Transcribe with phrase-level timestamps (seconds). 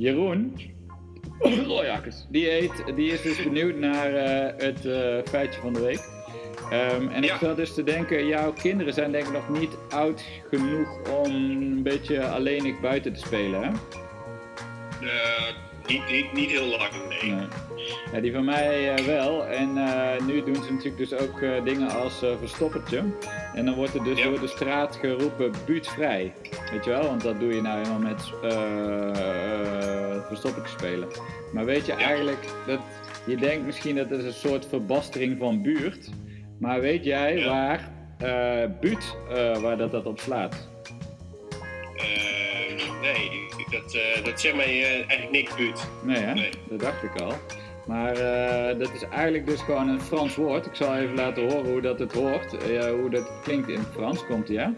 [0.00, 0.56] Jeroen,
[1.66, 6.08] Royakkers, die, heet, die is dus benieuwd naar eh, het eh, feitje van de week.
[6.70, 10.24] Ehm, en ik zat dus te denken, jouw kinderen zijn denk ik nog niet oud
[10.50, 13.68] genoeg om een beetje alleenig buiten te spelen, hè?
[15.06, 15.54] Eh,
[15.86, 17.32] niet, niet, niet heel lang, nee.
[17.32, 17.46] Nee.
[18.12, 19.46] Ja, die van mij wel.
[19.46, 23.02] En eh, nu doen ze natuurlijk dus ook eh, dingen als verstoppertje.
[23.54, 24.24] En dan wordt er dus Ja.
[24.24, 26.32] door de straat geroepen buurtvrij.
[26.72, 27.02] Weet je wel?
[27.06, 28.32] Want dat doe je nou helemaal met
[30.26, 31.08] verstoppertje spelen.
[31.52, 32.80] Maar weet je eigenlijk dat
[33.26, 36.08] je denkt misschien dat het een soort verbastering van buurt.
[36.58, 37.46] Maar weet jij Ja.
[37.46, 40.68] waar eh buurt eh, waar dat, dat op slaat?
[41.96, 43.30] Eh, nee,
[43.70, 45.80] dat, eh, dat zegt mij eh, eigenlijk niks, buurt.
[46.04, 46.34] Nee, hè?
[46.34, 46.50] Nee.
[46.68, 47.32] Dat dacht ik al.
[47.86, 50.66] Maar eh, dat is eigenlijk dus gewoon een Frans woord.
[50.66, 52.56] Ik zal even laten horen hoe dat het hoort.
[52.56, 54.26] eh, hoe dat klinkt in het Frans.
[54.26, 54.72] Komt ie, ja?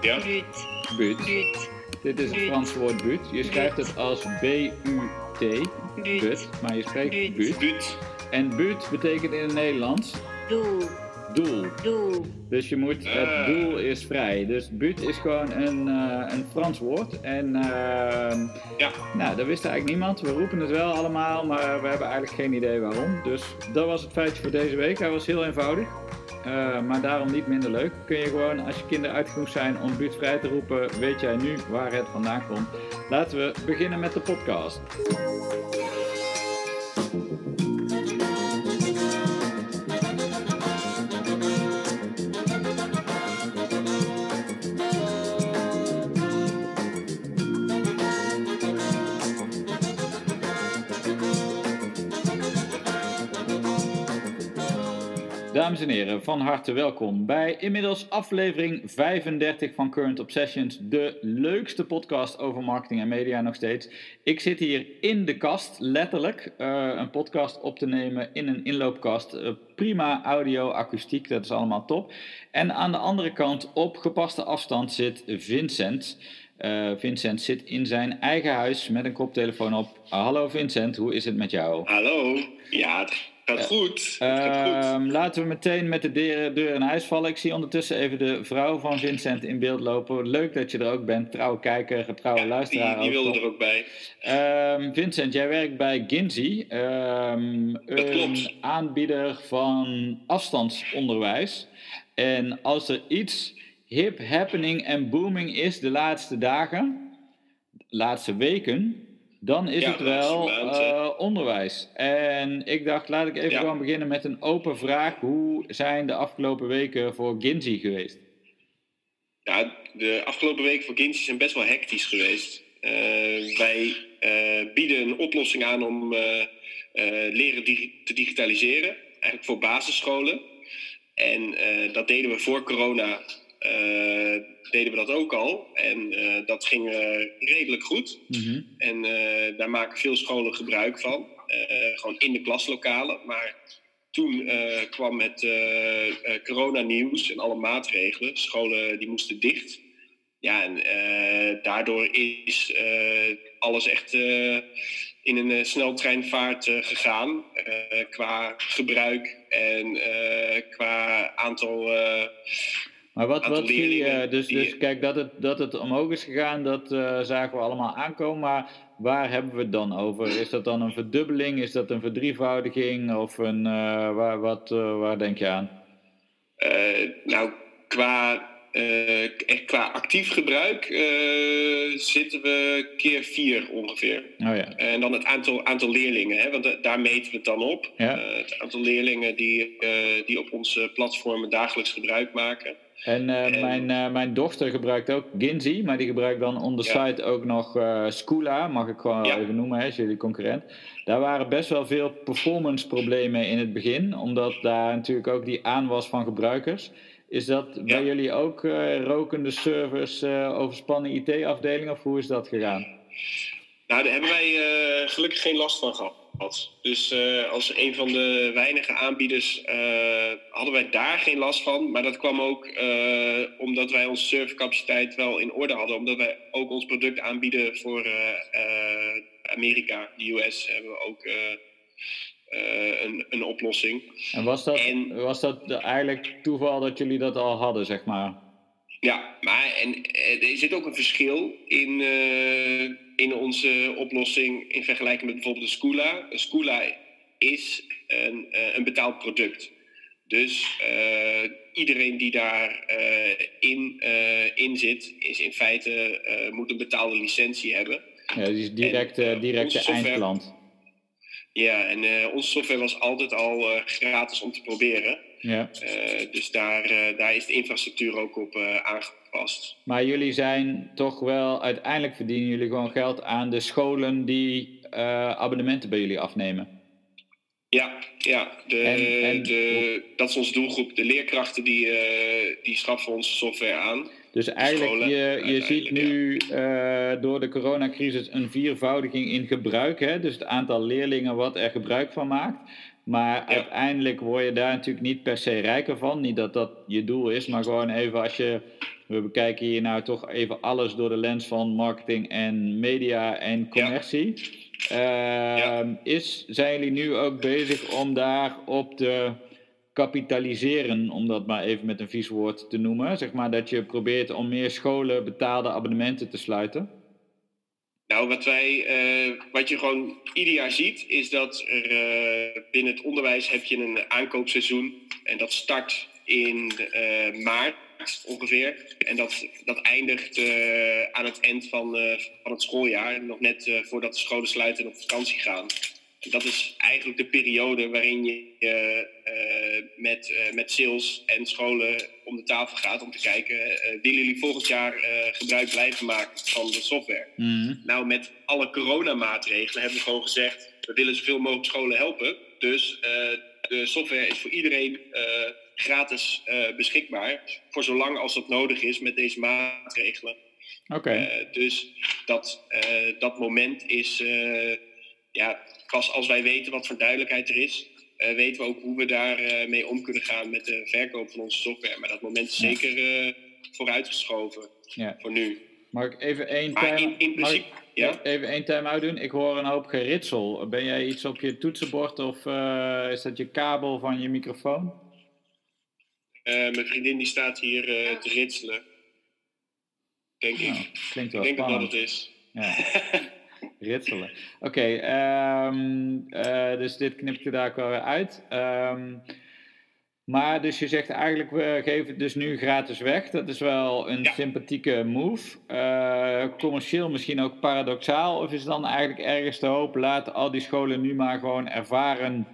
[0.00, 0.18] Ja?
[0.24, 0.66] Buut,
[0.96, 1.68] Buut.
[2.02, 2.40] Dit is het.
[2.40, 3.20] Frans woord buut.
[3.32, 5.38] Je schrijft het als B-U-T.
[5.38, 6.48] buut, Buut.
[6.62, 7.36] Maar je spreekt.
[7.36, 7.96] Buurt.
[8.30, 10.12] En buut betekent in het Nederlands
[10.48, 10.78] doel,
[11.34, 11.64] doel.
[11.82, 12.24] doel.
[12.48, 13.46] Dus je moet, het Ah.
[13.46, 14.46] doel is vrij.
[14.46, 17.20] Dus buut is gewoon een, eh, een Frans woord.
[17.20, 18.40] En ehm,
[18.78, 18.90] Ja.
[19.16, 20.20] nou, dat wist eigenlijk niemand.
[20.20, 23.20] We roepen het wel allemaal, maar we hebben eigenlijk geen idee waarom.
[23.24, 24.98] Dus dat was het feitje voor deze week.
[24.98, 25.88] Hij was heel eenvoudig.
[26.44, 27.92] Eh, maar daarom niet minder leuk.
[28.04, 31.36] Kun je gewoon, als je kinderen uit genoeg zijn om buurtvrij te roepen, weet jij
[31.36, 32.68] nu waar het vandaan komt.
[33.10, 34.80] Laten we beginnen met de podcast.
[55.74, 61.84] Dames en heren, van harte welkom bij inmiddels aflevering 35 van Current Obsessions, de leukste
[61.84, 63.88] podcast over marketing en media nog steeds.
[64.22, 68.64] Ik zit hier in de kast, letterlijk, eh, een podcast op te nemen in een
[68.64, 69.32] inloopkast.
[69.32, 72.12] Eh, prima audio, akoestiek, dat is allemaal top.
[72.50, 76.18] En aan de andere kant, op gepaste afstand, zit Vincent.
[76.56, 79.88] Eh, Vincent zit in zijn eigen huis met een koptelefoon op.
[80.08, 81.88] Hallo Vincent, hoe is het met jou?
[81.90, 82.38] Hallo.
[82.70, 83.06] Ja,
[83.44, 84.00] gaat goed.
[84.00, 84.84] Gaat goed.
[84.84, 87.30] Ehm, laten we meteen met de deur, deur in huis vallen.
[87.30, 90.28] Ik zie ondertussen even de vrouw van Vincent in beeld lopen.
[90.28, 91.30] Leuk dat je er ook bent.
[91.32, 92.94] Trouwe kijker, trouwe Ja, luisteraar.
[92.94, 93.84] die, die wilde er ook bij.
[94.20, 96.64] Ehm, Vincent, jij werkt bij Ginzy.
[96.68, 98.52] ehm, een klopt.
[98.60, 101.66] aanbieder van afstandsonderwijs.
[102.14, 103.54] En als er iets
[103.86, 107.10] hip, happening en booming is de laatste dagen,
[107.88, 109.06] de laatste weken,
[109.44, 110.60] dan is Ja, het wel hè.
[110.60, 111.88] eh, onderwijs.
[111.94, 113.58] En ik dacht, laat ik even Ja.
[113.60, 115.14] gewoon beginnen met een open vraag.
[115.14, 118.18] Hoe zijn de afgelopen weken voor Ginzy geweest?
[119.42, 122.62] Ja, de afgelopen weken voor kindjes zijn best wel hectisch geweest.
[122.80, 126.46] Eh, wij eh, bieden een oplossing aan om eh, eh,
[127.34, 130.40] leren digi- te digitaliseren, eigenlijk voor basisscholen.
[131.14, 133.18] En eh, dat deden we voor corona, eh,
[134.70, 135.66] deden we dat ook al.
[135.74, 138.18] En eh, dat ging eh, redelijk goed.
[138.28, 138.60] Mhm.
[138.78, 141.26] En eh, daar maken veel scholen gebruik van.
[141.46, 143.18] Eh, gewoon in de klaslokalen.
[143.26, 143.54] Maar
[144.10, 148.36] toen eh, kwam het eh, eh, coronanieuws en alle maatregelen.
[148.36, 149.80] Scholen die moesten dicht.
[150.40, 154.56] Ja, en eh, daardoor is eh, alles echt eh,
[155.22, 157.44] in een eh, sneltreinvaart eh, gegaan.
[157.54, 161.90] eh, qua gebruik en eh, qua aantal.
[163.14, 165.78] Eh, Maar wat, wat zie je, leerlingen dus, die- dus kijk, dat het, dat het
[165.78, 168.40] omhoog is gegaan, dat eh, zagen we allemaal aankomen.
[168.40, 170.26] Maar waar hebben we het dan over?
[170.40, 171.60] Is dat dan een verdubbeling?
[171.60, 173.14] Is dat een verdrievoudiging?
[173.14, 175.70] Of een, eh, waar, wat, eh, waar denk je aan?
[176.56, 177.50] Eh, nou,
[177.88, 184.22] qua, eh, echt qua actief gebruik eh, zitten we keer vier ongeveer.
[184.38, 184.76] Oh ja.
[184.76, 187.90] En dan het aantal, aantal leerlingen, hè, want da- daar meten we het dan op.
[187.96, 188.18] Ja.
[188.18, 192.74] Eh, het aantal leerlingen die, eh, die op onze platformen dagelijks gebruik maken.
[193.02, 196.76] En eh, En- mijn, eh, mijn dochter gebruikt ook Ginzy, maar die gebruikt dan on
[196.80, 197.06] the Ja.
[197.06, 197.78] site ook nog
[198.08, 199.38] Scoola, mag ik gewoon Ja.
[199.38, 200.62] even noemen, hè, is jullie concurrent.
[201.04, 205.66] Daar waren best wel veel performance problemen in het begin, omdat daar natuurlijk ook die
[205.66, 206.90] aanwas van gebruikers.
[207.28, 208.62] Is dat bij jullie ook
[209.04, 212.86] rokende servers, overspannen IT-afdeling of hoe is dat gegaan?
[213.86, 214.52] Nou, daar hebben wij
[215.06, 216.14] gelukkig geen last van gehad.
[216.82, 221.90] Dus eh, als een van de weinige aanbieders eh, hadden wij daar geen last van.
[221.90, 225.96] Maar dat kwam ook eh, omdat wij onze servercapaciteit wel in orde hadden.
[225.96, 228.06] Omdat wij ook ons product aanbieden voor
[229.42, 231.28] Amerika, de US, hebben we ook
[233.04, 234.02] een, een oplossing.
[234.32, 238.42] En was dat, En- was dat eigenlijk toeval dat jullie dat al hadden, zeg maar?
[239.00, 240.02] Ja, maar en,
[240.40, 242.00] er zit ook een verschil in,
[243.16, 246.26] in onze oplossing in vergelijking met bijvoorbeeld de Scula.
[246.30, 246.82] Een Scula
[247.38, 249.72] is een, uh, een betaald product.
[250.28, 254.00] Dus uh, iedereen die daarin in,
[254.54, 258.00] in zit, is in feite moet een betaalde licentie hebben.
[258.36, 260.54] Ja, die is direct, en, directe eindklant.
[261.52, 265.18] Ja, en onze software was altijd al gratis om te proberen.
[265.46, 265.70] Ja.
[266.30, 272.14] dus daar, daar is de infrastructuur ook op aangepast maar jullie zijn toch wel, uiteindelijk
[272.14, 274.78] verdienen jullie gewoon geld aan de scholen die
[275.36, 276.74] abonnementen bij jullie afnemen.
[277.74, 280.96] Ja, ja de, en, de, dat is onze doelgroep.
[280.96, 281.94] De leerkrachten die, uh,
[282.62, 284.08] die schaffen onze software aan.
[284.32, 290.00] Dus eigenlijk, je, je ziet nu uh, door de coronacrisis een viervoudiging in gebruik.
[290.00, 290.20] Hè?
[290.20, 292.70] Dus het aantal leerlingen wat er gebruik van maakt.
[293.04, 296.20] Maar uiteindelijk word je daar natuurlijk niet per se rijker van.
[296.20, 298.60] Niet dat dat je doel is, maar gewoon even als je
[299.06, 303.68] we bekijken hier nou toch even alles door de lens van marketing en media en
[303.68, 304.34] commercie.
[304.88, 309.32] Ehm, is, zijn jullie nu ook bezig om daarop te
[309.92, 313.18] kapitaliseren, om dat maar even met een vies woord te noemen?
[313.18, 316.90] Zeg maar dat je probeert om meer scholen betaalde abonnementen te sluiten?
[318.06, 318.86] Nou, wat, wij,
[319.26, 323.64] uh, wat je gewoon ieder jaar ziet, is dat er uh, binnen het onderwijs heb
[323.64, 325.08] je een aankoopseizoen.
[325.22, 327.74] En dat start in uh, maart
[328.24, 328.96] ongeveer.
[328.98, 330.38] En dat, dat eindigt
[331.12, 331.90] aan het eind van,
[332.42, 335.66] van het schooljaar, nog net voordat de scholen sluiten en op vakantie gaan.
[336.30, 339.12] Dat is eigenlijk de periode waarin je
[339.96, 343.56] met, met sales en scholen om de tafel gaat om te kijken,
[344.02, 344.92] willen jullie volgend jaar
[345.32, 347.28] gebruik blijven maken van de software?
[347.36, 347.80] Mm.
[347.84, 352.36] Nou, met alle coronamaatregelen hebben we gewoon gezegd, we willen zoveel mogelijk scholen helpen.
[352.58, 352.98] Dus
[353.68, 355.00] de software is voor iedereen
[355.74, 357.60] gratis uh, beschikbaar.
[357.70, 360.36] Voor zolang als dat nodig is met deze maatregelen.
[360.86, 361.14] Oké.
[361.16, 361.86] Uh, dus
[362.26, 364.22] dat, uh, dat moment is,
[365.30, 369.04] ja, pas als wij weten wat voor duidelijkheid er is, weten we ook hoe we
[369.04, 369.38] daar
[369.68, 371.98] mee om kunnen gaan met de verkoop van onze software.
[371.98, 372.74] Maar dat moment is ja.
[372.74, 373.34] zeker
[373.72, 375.16] vooruitgeschoven ja.
[375.18, 375.62] voor nu.
[375.90, 378.22] Mag ik even één time, in, in principe, ja?
[378.22, 379.18] even één time uitdoen?
[379.18, 380.68] Ik hoor een hoop geritsel.
[380.68, 382.36] Ben jij iets op je toetsenbord of
[383.10, 384.92] is dat je kabel van je microfoon?
[386.44, 387.82] Mijn vriendin die staat hier
[388.20, 388.82] te ritselen.
[390.38, 390.90] Denk nou, ik.
[391.10, 392.30] Klinkt wel ik denk dat dat het is.
[392.52, 392.74] Ja.
[393.78, 394.30] Ritselen.
[394.60, 394.94] Oké, okay,
[395.66, 398.42] um, ehm, uh, eh, dus dit knipt je daar ook wel weer uit.
[398.52, 399.22] Um,
[400.24, 403.30] maar dus je zegt eigenlijk, we geven het dus nu gratis weg.
[403.30, 404.32] Dat is wel een ja.
[404.32, 405.58] sympathieke move.
[406.58, 408.38] commercieel misschien ook paradoxaal.
[408.38, 412.46] Of is dan eigenlijk ergens te hopen, laten al die scholen nu maar gewoon ervaren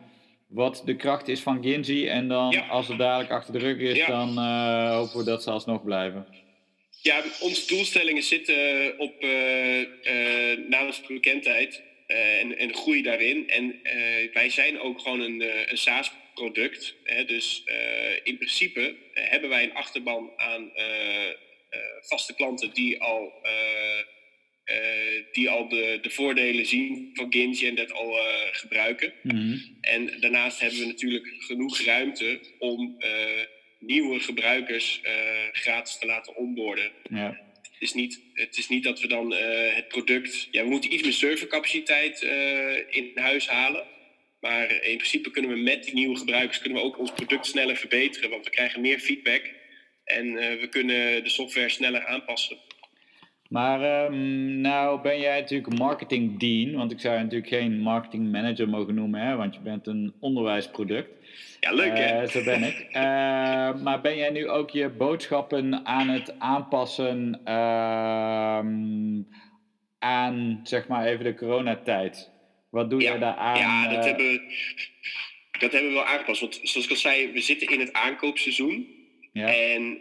[0.51, 2.07] wat de kracht is van Ginzi.
[2.07, 5.51] En dan als het dadelijk achter de rug is, dan uh, hopen we dat ze
[5.51, 6.27] alsnog blijven.
[7.03, 13.49] Ja, onze doelstellingen zitten op uh, uh, namens bekendheid en, en groei daarin.
[13.49, 13.81] En
[14.33, 16.95] wij zijn ook gewoon een, een SaaS-product.
[17.27, 17.63] Dus
[18.23, 20.73] in principe hebben wij een achterban aan
[22.01, 23.33] vaste klanten die al
[24.71, 29.13] uh, die al de, de voordelen zien van Ginji en dat al uh, gebruiken.
[29.23, 29.57] Mhm.
[29.81, 33.09] En daarnaast hebben we natuurlijk genoeg ruimte om uh,
[33.81, 35.01] nieuwe gebruikers
[35.53, 36.91] gratis te laten onboorden.
[37.11, 37.41] Ja.
[37.63, 39.33] Het, is niet, het is niet dat we dan
[39.75, 40.49] het product.
[40.51, 42.23] Ja, we moeten iets meer servercapaciteit
[42.91, 43.85] in huis halen.
[44.41, 47.77] Maar in principe kunnen we met die nieuwe gebruikers kunnen we ook ons product sneller
[47.77, 48.31] verbeteren.
[48.31, 49.43] Want we krijgen meer feedback
[50.05, 52.57] en we kunnen de software sneller aanpassen.
[53.49, 58.33] Maar um, nou ben jij natuurlijk marketing dean, want ik zou je natuurlijk geen marketing
[58.33, 61.20] manager mogen noemen, hè, want je bent een onderwijsproduct.
[61.61, 62.23] Ja, leuk hè?
[62.23, 62.87] Uh, zo ben ik.
[62.89, 68.61] Uh, maar ben jij nu ook je boodschappen aan het aanpassen uh,
[69.99, 72.31] aan, zeg maar even de coronatijd?
[72.71, 73.13] Wat doe ja.
[73.13, 73.59] je daar aan?
[73.59, 74.41] Ja, dat, hebben we,
[75.59, 76.41] dat hebben we wel aangepast.
[76.41, 78.87] Want zoals ik al zei, we zitten in het aankoopseizoen.
[79.33, 79.55] Ja.
[79.55, 79.99] En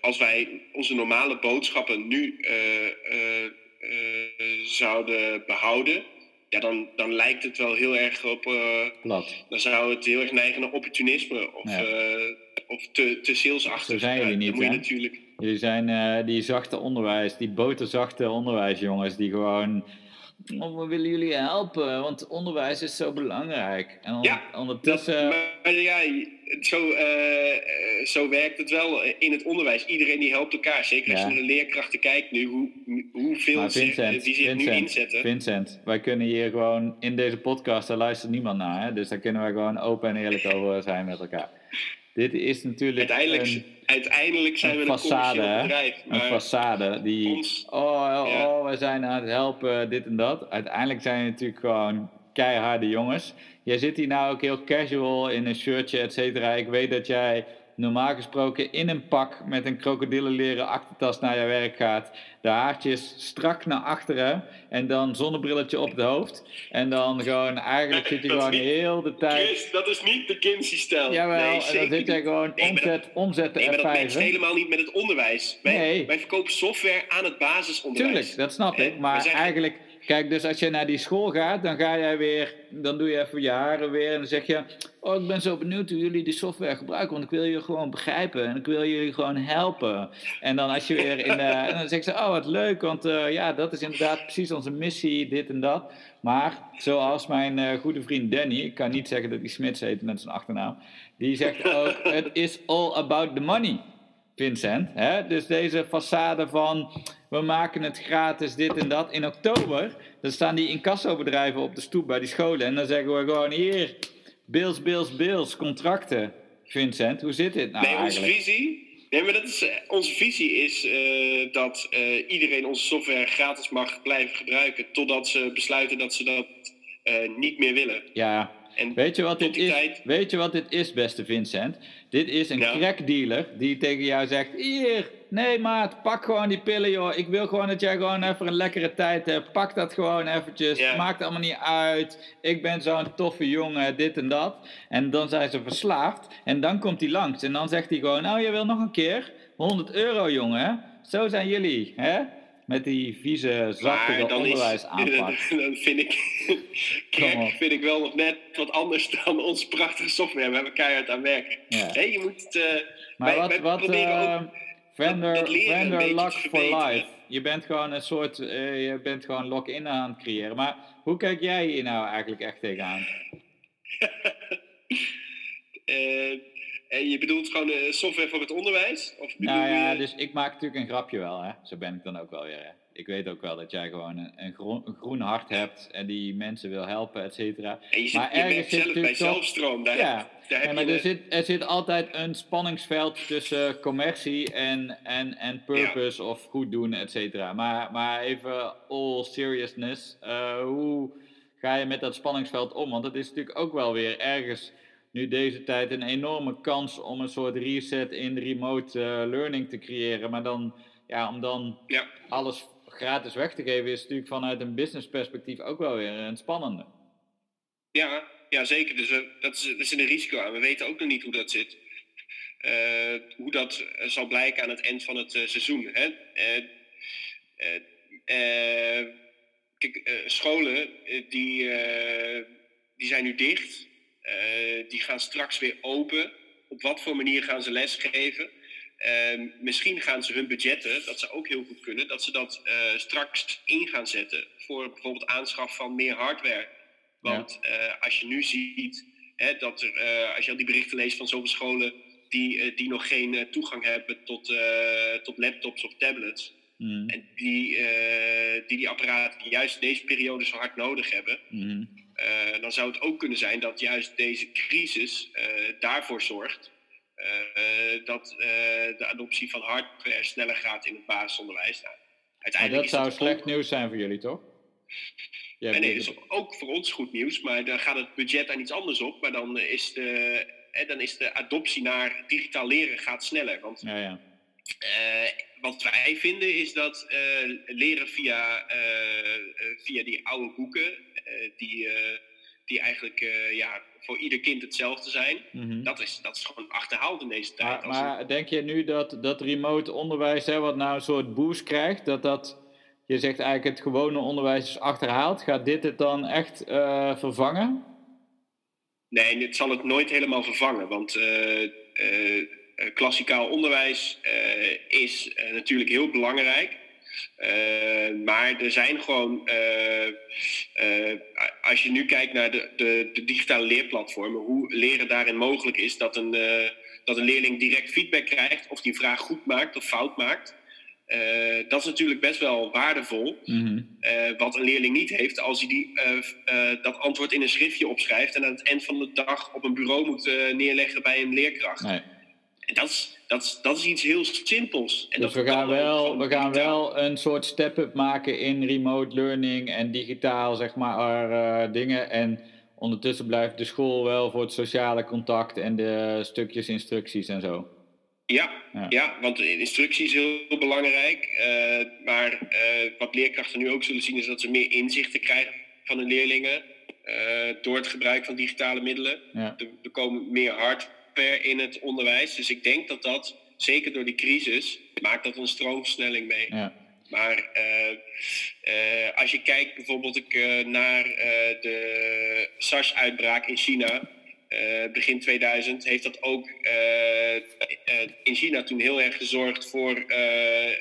[0.00, 2.46] als wij onze normale boodschappen nu
[4.64, 6.02] zouden behouden,
[6.52, 8.42] ja, dan, dan lijkt het wel heel erg op.
[9.02, 9.44] Plat.
[9.48, 11.84] Dan zou het heel erg neigen naar opportunisme of, ja.
[12.66, 13.86] of te, te salesachtig.
[13.86, 14.68] Zo zijn jullie niet, hè?
[14.68, 15.20] Natuurlijk...
[15.38, 19.84] Jullie zijn die zachte onderwijs, die boterzachte onderwijsjongens, die gewoon
[20.46, 23.98] we willen jullie helpen, want onderwijs is zo belangrijk.
[24.02, 25.22] En on ja, ondertussen.
[25.22, 26.00] Dat, maar ja,
[26.60, 29.86] zo, uh, zo werkt het wel in het onderwijs.
[29.86, 30.84] Iedereen die helpt elkaar.
[30.84, 32.70] Zeker als je naar de leerkrachten kijkt nu, hoe,
[33.12, 35.20] hoeveel Vincent, die zich Vincent, nu inzetten.
[35.20, 38.84] Vincent, wij kunnen hier gewoon in deze podcast, daar luistert niemand naar.
[38.84, 38.92] Hè?
[38.92, 41.50] Dus daar kunnen wij gewoon open en eerlijk over zijn met elkaar.
[42.14, 43.10] Dit is natuurlijk.
[43.10, 46.02] Uiteindelijk, uiteindelijk zijn we een commercieel bedrijf.
[46.08, 50.50] Een façade die, ons, oh, oh, oh, we zijn aan het helpen, dit en dat.
[50.50, 53.34] Uiteindelijk zijn we natuurlijk gewoon keiharde jongens.
[53.62, 56.52] Jij zit hier nou ook heel casual in een shirtje, et cetera.
[56.52, 61.46] Ik weet dat jij normaal gesproken in een pak met een krokodillenleren achtertas naar je
[61.46, 62.10] werk gaat.
[62.40, 66.42] De haartjes strak naar achteren en dan zonnebrilletje op het hoofd.
[66.70, 69.46] En dan gewoon, eigenlijk zit je gewoon heel de tijd...
[69.46, 71.12] Chris, dat is niet de Kinsey-stijl.
[71.12, 74.68] Jawel, nee, en dan zit je gewoon nee, omzet, omzet Nee, maar dat helemaal niet
[74.68, 75.58] met het onderwijs.
[75.62, 76.06] Wij, nee.
[76.06, 78.14] wij verkopen software aan het basisonderwijs.
[78.14, 78.98] Tuurlijk, dat snap ik.
[78.98, 82.98] Maar eigenlijk Kijk, dus als je naar die school gaat, dan ga jij weer, dan
[82.98, 84.62] doe je even je haren weer en dan zeg je,
[85.00, 87.90] oh ik ben zo benieuwd hoe jullie die software gebruiken, want ik wil je gewoon
[87.90, 90.10] begrijpen en ik wil jullie gewoon helpen.
[90.40, 93.06] En dan als je weer in de, en dan zeg ze, oh wat leuk, want
[93.06, 95.92] uh, ja, dat is inderdaad precies onze missie, dit en dat.
[96.20, 100.02] Maar zoals mijn uh, goede vriend Danny, ik kan niet zeggen dat hij Smits heet
[100.02, 100.78] met zijn achternaam,
[101.18, 103.80] die zegt ook, het is all about the money.
[104.36, 104.88] Vincent.
[104.94, 105.26] Hè?
[105.26, 109.12] Dus deze façade van we maken het gratis, dit en dat.
[109.12, 112.66] In oktober, dan staan die incassobedrijven op de stoep bij die scholen.
[112.66, 113.96] En dan zeggen we gewoon hier,
[114.44, 116.32] bills, bills, bills, contracten.
[116.64, 118.90] Vincent, hoe zit dit nou nee, onze visie...
[119.10, 123.68] Nee, maar dat is, eh, onze visie is uh, dat uh, iedereen onze software gratis
[123.68, 124.86] mag blijven gebruiken.
[124.92, 126.46] Totdat ze besluiten dat ze dat
[127.04, 128.02] uh, niet meer willen.
[128.12, 129.70] Ja, en weet je wat dit is?
[129.70, 130.00] Tijd...
[130.04, 131.78] Weet je wat dit is, beste Vincent?
[132.08, 132.72] Dit is een ja.
[132.76, 137.16] crackdealer die tegen jou zegt: Hier, nee maat, pak gewoon die pillen joh.
[137.16, 139.52] Ik wil gewoon dat jij gewoon even een lekkere tijd hebt.
[139.52, 140.78] Pak dat gewoon eventjes.
[140.78, 140.96] Ja.
[140.96, 142.36] Maakt allemaal niet uit.
[142.40, 144.56] Ik ben zo'n toffe jongen, dit en dat.
[144.88, 146.28] En dan zijn ze verslaafd.
[146.44, 147.42] En dan komt hij langs.
[147.42, 149.32] En dan zegt hij gewoon: Nou, je wil nog een keer?
[149.56, 150.84] 100 euro jongen.
[151.02, 152.20] Zo zijn jullie, hè?
[152.72, 155.50] Met die vieze, zaktige onderwijs aanpakt.
[155.60, 156.12] Dan vind ik,
[157.10, 160.48] crack vind ik wel nog net wat anders dan onze prachtige software.
[160.48, 161.58] We hebben keihard aan werken.
[161.68, 161.86] Ja.
[161.92, 162.62] Hey, je moet het, uh,
[163.16, 164.40] maar wij, wat, wat uh,
[164.94, 167.06] vendor, vendor lock for life.
[167.26, 170.56] Je bent gewoon een soort, uh, je bent gewoon lock-in aan het creëren.
[170.56, 173.06] Maar hoe kijk jij hier nou eigenlijk echt tegenaan?
[176.92, 179.14] En je bedoelt gewoon software voor het onderwijs?
[179.18, 181.50] Of nou ja, dus ik maak natuurlijk een grapje wel, hè.
[181.62, 182.70] Zo ben ik dan ook wel weer, hè.
[182.92, 186.06] Ik weet ook wel dat jij gewoon een, een, groen, een groen, hart hebt en
[186.06, 187.78] die mensen wil helpen, et cetera.
[187.90, 190.72] En je, zit, maar je ergens zit zelf bij zelfstroom, daar, ja, daar heb ja,
[190.72, 196.44] maar er, zit, er zit altijd een spanningsveld tussen commercie en, en, en purpose of
[196.44, 197.52] goed doen, et cetera.
[197.52, 201.10] Maar, maar even all seriousness, uh, hoe
[201.56, 202.90] ga je met dat spanningsveld om?
[202.90, 204.72] Want dat is natuurlijk ook wel weer ergens
[205.12, 209.78] nu deze tijd een enorme kans om een soort reset in remote uh, learning te
[209.78, 210.30] creëren.
[210.30, 210.74] Maar dan,
[211.06, 212.10] ja, om dan ja.
[212.28, 216.36] alles gratis weg te geven, is natuurlijk vanuit een business perspectief ook wel weer een
[216.36, 216.86] spannende.
[217.90, 218.96] Ja, ja zeker.
[218.96, 220.52] Dus uh, dat, is, dat is een risico aan.
[220.52, 221.76] We weten ook nog niet hoe dat zit.
[222.60, 225.88] Uh, hoe dat zal blijken aan het eind van het seizoen.
[225.92, 226.10] Hè?
[229.78, 230.90] kijk, scholen
[231.28, 231.70] die,
[232.96, 233.90] die zijn nu dicht.
[234.22, 236.32] Uh, die gaan straks weer open.
[236.68, 238.50] Op wat voor manier gaan ze lesgeven?
[238.98, 242.62] Uh, misschien gaan ze hun budgetten, dat ze ook heel goed kunnen, dat ze dat
[242.64, 246.68] uh, straks in gaan zetten voor bijvoorbeeld aanschaf van meer hardware.
[247.20, 247.98] Want ja.
[248.00, 249.04] als je nu ziet
[249.36, 251.92] hè, dat er, als je al die berichten leest van zoveel scholen
[252.28, 254.54] die, die nog geen toegang hebben tot,
[255.22, 256.54] tot laptops of tablets.
[256.78, 257.08] Mm.
[257.08, 257.78] En die,
[258.66, 261.38] die die apparaten juist deze periode zo hard nodig hebben.
[261.48, 262.01] Mm.
[262.22, 265.44] Uh, dan zou het ook kunnen zijn dat juist deze crisis uh,
[265.80, 266.70] daarvoor zorgt
[267.16, 268.34] uh, dat
[268.98, 271.82] de adoptie van hardware sneller gaat in het basisonderwijs.
[271.82, 271.94] Nou,
[272.38, 273.44] uiteindelijk dat zou slecht ook...
[273.44, 274.40] nieuws zijn voor jullie, toch?
[275.58, 278.60] Ja, nee, dat is ook voor ons goed nieuws, maar dan gaat het budget aan
[278.60, 279.20] iets anders op.
[279.20, 280.46] Maar dan is de,
[280.86, 283.60] dan is de adoptie naar digitaal leren gaat sneller.
[283.60, 284.20] Want ja, ja.
[285.60, 287.06] wat wij vinden is dat
[287.66, 288.66] leren via,
[289.76, 291.11] via die oude boeken eh,
[291.56, 292.18] die, eh,
[292.64, 295.36] die eigenlijk eh, ja, voor ieder kind hetzelfde zijn.
[295.52, 295.82] Mhm.
[295.82, 297.84] dat, is, dat is gewoon achterhaald in deze tijd.
[297.84, 301.62] Maar, maar denk je nu dat, dat remote onderwijs, hè, wat nou een soort boost
[301.62, 302.58] krijgt, dat dat,
[303.06, 306.62] je zegt eigenlijk het gewone onderwijs is achterhaald, gaat dit het dan echt
[307.18, 307.84] vervangen?
[309.08, 311.18] Nee, dit zal het nooit helemaal vervangen, want
[312.94, 314.18] klassikaal onderwijs
[314.88, 316.80] is natuurlijk heel belangrijk.
[317.38, 321.20] Uh, maar er zijn gewoon, uh, uh,
[321.62, 325.98] als je nu kijkt naar de, de, de, digitale leerplatformen, hoe leren daarin mogelijk is
[325.98, 326.30] dat een,
[327.04, 330.54] dat een leerling direct feedback krijgt of die vraag goed maakt of fout maakt.
[331.68, 333.38] dat is natuurlijk best wel waardevol.
[333.44, 333.90] Mm
[334.38, 335.92] wat een leerling niet heeft als hij die,
[336.82, 339.74] dat antwoord in een schriftje opschrijft en aan het eind van de dag op een
[339.74, 341.82] bureau moet neerleggen bij een leerkracht.
[341.82, 342.02] Nee.
[342.60, 345.06] En dat is, dat is, dat is iets heel simpels.
[345.10, 349.70] En dus we gaan, wel, we gaan wel een soort step-up maken in remote learning
[349.70, 352.10] en digitaal, zeg maar, uh, dingen.
[352.10, 352.40] En
[352.78, 357.68] ondertussen blijft de school wel voor het sociale contact en de stukjes instructies en zo.
[358.26, 358.50] Ja,
[358.88, 359.14] ja.
[359.20, 361.28] want instructie is heel, belangrijk.
[361.38, 365.52] Uh, maar uh, wat leerkrachten nu ook zullen zien is dat ze meer inzichten krijgen
[365.84, 366.62] van hun leerlingen.
[367.62, 369.18] door het gebruik van digitale middelen.
[369.32, 369.56] Ja.
[369.82, 370.52] Er, komen meer
[371.14, 372.34] hardware in het onderwijs.
[372.34, 376.46] Dus ik denk dat dat, zeker door die crisis, maakt dat een stroomversnelling mee.
[376.50, 376.72] Ja.
[377.08, 377.90] Maar uh,
[378.64, 381.04] uh, als je kijkt bijvoorbeeld uh, naar
[381.60, 384.00] de SARS-uitbraak in China,
[384.92, 386.48] begin 2000, heeft dat ook
[388.22, 390.04] in China toen heel erg gezorgd voor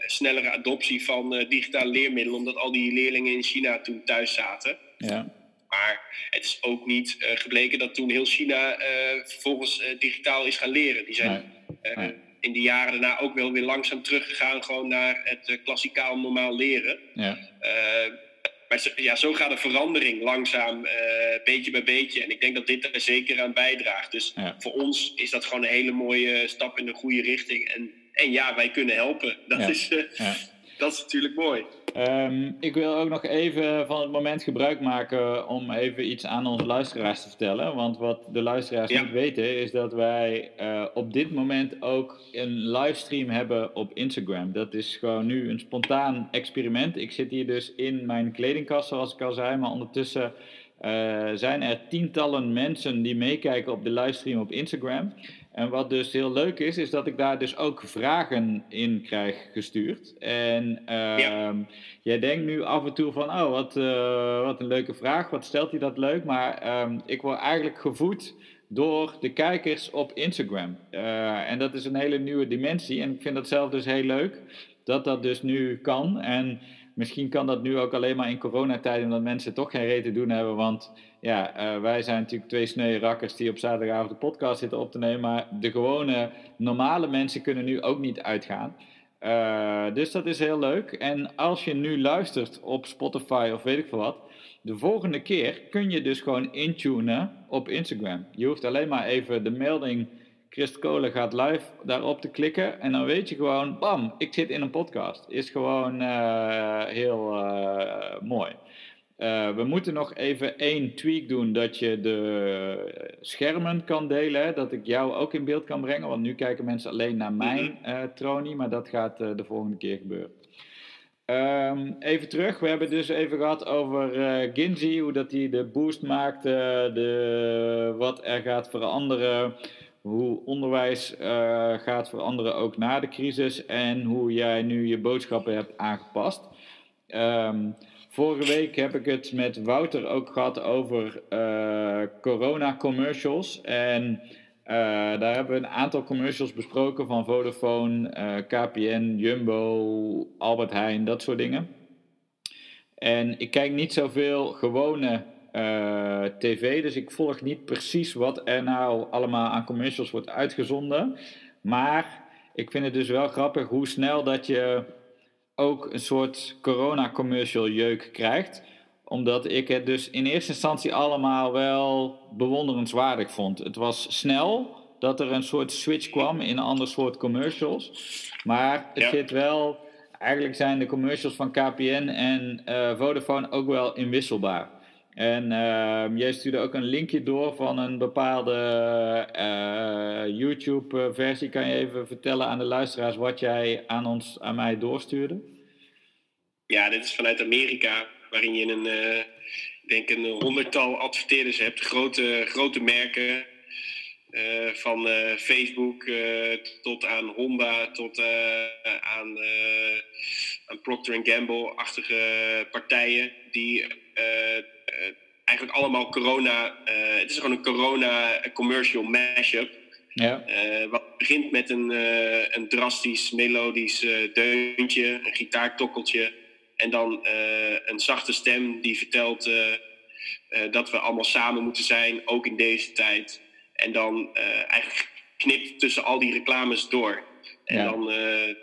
[0.05, 4.77] snellere adoptie van digitale leermiddelen, omdat al die leerlingen in China toen thuis zaten.
[4.97, 5.40] Ja.
[5.71, 8.75] Maar het is ook niet gebleken dat toen heel China
[9.25, 11.05] vervolgens digitaal is gaan leren.
[11.05, 11.53] Die zijn
[12.39, 16.99] in de jaren daarna ook wel weer langzaam teruggegaan gewoon naar het klassikaal normaal leren.
[17.13, 17.37] Ja.
[18.69, 20.87] Maar ja, zo gaat de verandering langzaam,
[21.43, 22.23] beetje bij beetje.
[22.23, 24.11] En ik denk dat dit er zeker aan bijdraagt.
[24.11, 27.67] Dus voor ons is dat gewoon een hele mooie stap in de goede richting.
[27.67, 29.37] En, en ja, wij kunnen helpen.
[29.47, 29.89] Dat, is,
[30.81, 31.65] dat is natuurlijk mooi.
[31.97, 36.45] Um, ik wil ook nog even van het moment gebruik maken om even iets aan
[36.45, 37.75] onze luisteraars te vertellen.
[37.75, 42.71] Want wat de luisteraars niet weten is dat wij uh, op dit moment ook een
[42.71, 44.51] livestream hebben op Instagram.
[44.51, 46.97] Dat is gewoon nu een spontaan experiment.
[46.97, 50.33] Ik zit hier dus in mijn kledingkast zoals ik al zei, maar ondertussen
[50.81, 55.13] uh, zijn er tientallen mensen die meekijken op de livestream op Instagram.
[55.51, 59.47] En wat dus heel leuk is, is dat ik daar dus ook vragen in krijg
[59.53, 60.17] gestuurd.
[60.17, 61.53] En uh,
[62.01, 65.45] jij denkt nu af en toe van, oh, wat, uh, wat een leuke vraag, wat
[65.45, 66.23] stelt hij dat leuk?
[66.23, 68.35] Maar um, ik word eigenlijk gevoed
[68.67, 70.77] door de kijkers op Instagram.
[70.91, 73.01] Uh, en dat is een hele nieuwe dimensie.
[73.01, 74.41] En ik vind dat zelf dus heel leuk,
[74.83, 76.19] dat dat dus nu kan.
[76.19, 76.59] En
[77.01, 80.19] misschien kan dat nu ook alleen maar in coronatijden, omdat mensen toch geen reden te
[80.19, 84.15] doen hebben, want ja, uh, wij zijn natuurlijk twee sneu rakkers die op zaterdagavond de
[84.15, 85.19] podcast zitten op te nemen.
[85.19, 88.75] Maar de gewone normale mensen kunnen nu ook niet uitgaan.
[89.21, 90.91] Uh, dus dat is heel leuk.
[90.91, 94.17] En als je nu luistert op Spotify of weet ik veel wat.
[94.61, 98.25] De volgende keer kun je dus gewoon intunen op Instagram.
[98.31, 100.07] Je hoeft alleen maar even de melding
[100.53, 102.79] Christ Kolen gaat live daarop te klikken.
[102.79, 105.25] En dan weet je gewoon, bam, ik zit in een podcast.
[105.29, 107.19] Is gewoon uh, heel
[108.21, 108.51] mooi.
[109.17, 114.55] Uh, we moeten nog even één tweak doen dat je de schermen kan delen.
[114.55, 116.07] Dat ik jou ook in beeld kan brengen.
[116.07, 118.55] Want nu kijken mensen alleen naar mijn uh, tronie.
[118.55, 120.31] Maar dat gaat uh, de volgende keer gebeuren.
[121.25, 122.59] Um, even terug.
[122.59, 124.09] We hebben dus even gehad over
[124.53, 124.99] Ginzi.
[124.99, 126.49] Hoe dat hij de boost maakte.
[126.93, 129.53] De, wat er gaat veranderen.
[130.01, 131.15] Hoe onderwijs
[131.77, 133.65] gaat veranderen ook na de crisis.
[133.65, 136.49] En hoe jij nu je boodschappen hebt aangepast.
[137.07, 137.75] Um,
[138.13, 143.61] Vorige week heb ik het met Wouter ook gehad over uh, corona commercials.
[143.61, 150.27] En uh, daar hebben we een aantal commercials besproken van Vodafone, uh, eh, KPN, Jumbo,
[150.37, 151.67] Albert Heijn, dat soort dingen.
[152.95, 155.23] En ik kijk niet zoveel gewone
[156.39, 161.17] tv, dus ik volg niet precies wat er nou allemaal aan commercials wordt uitgezonden.
[161.61, 164.83] Maar ik vind het dus wel grappig hoe snel dat je
[165.55, 168.63] ook een soort corona-commercial jeuk krijgt.
[169.03, 173.59] Omdat ik het dus in eerste instantie allemaal wel bewonderenswaardig vond.
[173.59, 177.91] Het was snel dat er een soort switch kwam in een ander soort commercials.
[178.43, 179.89] Maar het zit wel.
[180.19, 184.69] Eigenlijk zijn de commercials van KPN en uh, Vodafone ook wel inwisselbaar.
[185.13, 188.53] En uh, jij stuurde ook een linkje door van een bepaalde
[189.35, 191.49] uh, YouTube-versie.
[191.49, 195.41] Kan je even vertellen aan de luisteraars wat jij aan, ons, aan mij doorstuurde?
[196.65, 199.23] Ja, dit is vanuit Amerika, waarin je een, uh,
[199.87, 203.49] denk een honderdtal adverteerders hebt, grote, grote merken.
[204.73, 206.09] van Facebook
[206.81, 208.21] tot aan Honda, tot
[209.01, 209.37] aan,
[210.67, 213.89] aan Procter Gamble-achtige partijen die eh,
[215.51, 216.75] eigenlijk allemaal corona.
[216.85, 219.79] Eh, het is gewoon een corona commercial mashup.
[220.13, 220.43] Ja.
[220.47, 226.33] Uh, wat begint met een, uh, een drastisch melodisch uh, deuntje, een gitaartokkeltje.
[226.75, 227.19] En dan
[227.85, 229.49] een zachte stem die vertelt
[230.71, 233.41] dat we allemaal samen moeten zijn, ook in deze tijd.
[233.73, 234.35] En dan
[234.67, 237.23] eigenlijk knipt tussen al die reclames door.
[237.71, 238.15] En dan uh,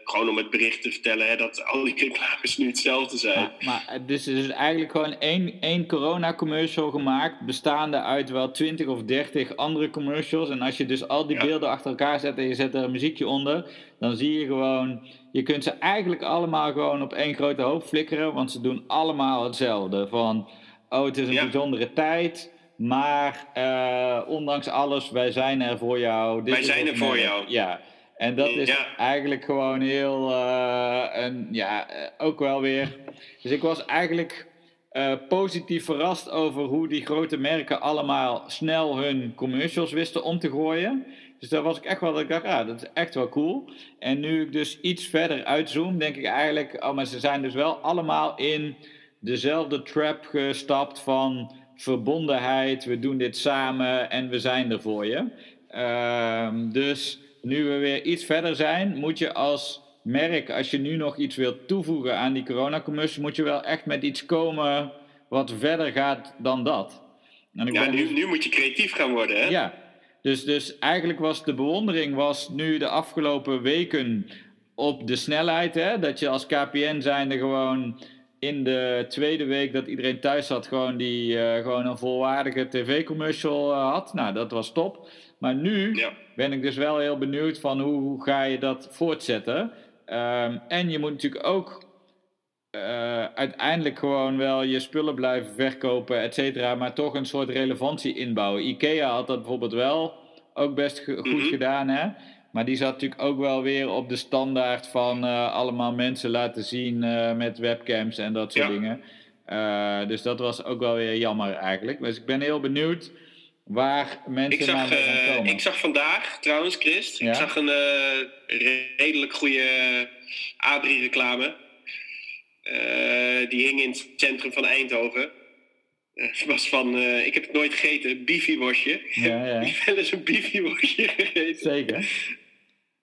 [0.05, 3.39] gewoon om het bericht te vertellen hè, dat al die reclames nu hetzelfde zijn.
[3.39, 8.87] Maar, maar dus er is eigenlijk gewoon één, één corona-commercial gemaakt, bestaande uit wel 20
[8.87, 10.51] of 30 andere commercials.
[10.51, 12.91] En als je dus al die beelden achter elkaar zet en je zet er een
[12.91, 17.63] muziekje onder, dan zie je gewoon, je kunt ze eigenlijk allemaal gewoon op één grote
[17.63, 20.07] hoop flikkeren, want ze doen allemaal hetzelfde.
[20.09, 20.49] Van,
[20.89, 22.57] oh het is een bijzondere tijd.
[22.77, 26.43] Maar uh, ondanks alles, wij zijn er voor jou.
[26.45, 27.45] Dit wij zijn er voor jou.
[27.49, 27.81] Ja.
[28.19, 32.97] En dat is eigenlijk gewoon heel, uh, een, ja, eh, ook wel weer.
[33.43, 34.47] Dus ik was eigenlijk
[34.93, 40.51] uh, positief verrast over hoe die grote merken allemaal snel hun commercials wisten om te
[40.51, 41.07] gooien.
[41.39, 43.71] Dus daar was ik echt wel, dat ik dacht, ja, dat is echt wel cool.
[43.99, 47.55] En nu ik dus iets verder uitzoom, denk ik eigenlijk, oh, maar ze zijn dus
[47.55, 48.77] wel allemaal in
[49.21, 52.85] dezelfde trap gestapt van verbondenheid.
[52.85, 55.25] We doen dit samen en we zijn er voor je.
[55.71, 60.97] Uh, dus nu we weer iets verder zijn, moet je als merk, als je nu
[60.97, 64.93] nog iets wilt toevoegen aan die coronacommercial, moet je wel echt met iets komen
[65.29, 67.03] wat verder gaat dan dat.
[67.55, 69.49] En ja, nu, nu moet je creatief gaan worden, hè?
[69.49, 69.75] Ja,
[70.23, 74.27] dus, dus eigenlijk was de bewondering was nu de afgelopen weken
[74.75, 75.99] op de snelheid, hè?
[75.99, 78.01] Dat je als KPN zijnde gewoon
[78.39, 83.73] in de tweede week dat iedereen thuis zat, gewoon, die, uh, gewoon een volwaardige tv-commercial
[83.73, 84.15] uh, had.
[84.15, 85.09] Nou, dat was top.
[85.39, 86.13] Maar nu ja.
[86.37, 89.61] ben ik dus wel heel benieuwd van hoe, hoe ga je dat voortzetten.
[90.07, 91.87] Um, en je moet natuurlijk ook
[92.77, 98.17] uh, uiteindelijk gewoon wel je spullen blijven verkopen, et cetera, maar toch een soort relevantie
[98.17, 98.69] inbouwen.
[98.69, 100.15] IKEA had dat bijvoorbeeld wel
[100.55, 101.49] ook best goed mm -hmm.
[101.49, 102.09] gedaan, hè?
[102.53, 106.65] Maar die zat natuurlijk ook wel weer op de standaard van uh, allemaal mensen laten
[106.65, 108.73] zien uh, met webcams en dat soort ja.
[108.73, 109.01] dingen.
[110.09, 112.01] Dus dat was ook wel weer jammer eigenlijk.
[112.01, 113.11] Dus ik ben heel benieuwd
[113.69, 115.53] waar mensen ik zag, naar gaan komen.
[115.53, 117.29] Ik zag vandaag trouwens, Christ, ja?
[117.29, 117.71] ik zag een
[118.97, 120.09] redelijk goede
[120.57, 121.55] Adrie-reclame.
[123.49, 125.31] die hing in het centrum van Eindhoven.
[126.15, 128.25] Het was van, ik heb het nooit gegeten.
[129.11, 129.61] Ja, ja.
[129.67, 131.55] Ik heb wel eens een bifi-worstje gegeten.
[131.55, 132.37] Zeker.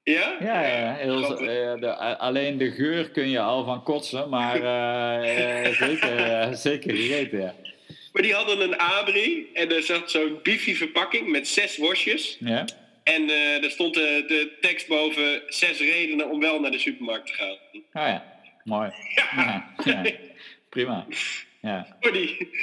[0.04, 0.38] Ja?
[0.40, 0.96] Ja, ja.
[0.96, 1.36] Heel,
[1.80, 4.56] de, alleen de geur kun je al van kotsen, maar
[5.74, 7.56] zeker, zeker gegeten, ja.
[8.16, 12.38] Maar die hadden een abri en er zat zo'n bifi-verpakking met zes worstjes.
[12.40, 12.66] Ja.
[13.04, 13.30] En
[13.64, 17.58] er stond de, de tekst boven zes redenen om wel naar de supermarkt te gaan.
[17.92, 18.92] Ah ja, mooi.
[19.16, 19.74] Ja.
[19.84, 20.04] ja.
[20.70, 21.06] Prima.
[21.62, 21.98] Ja.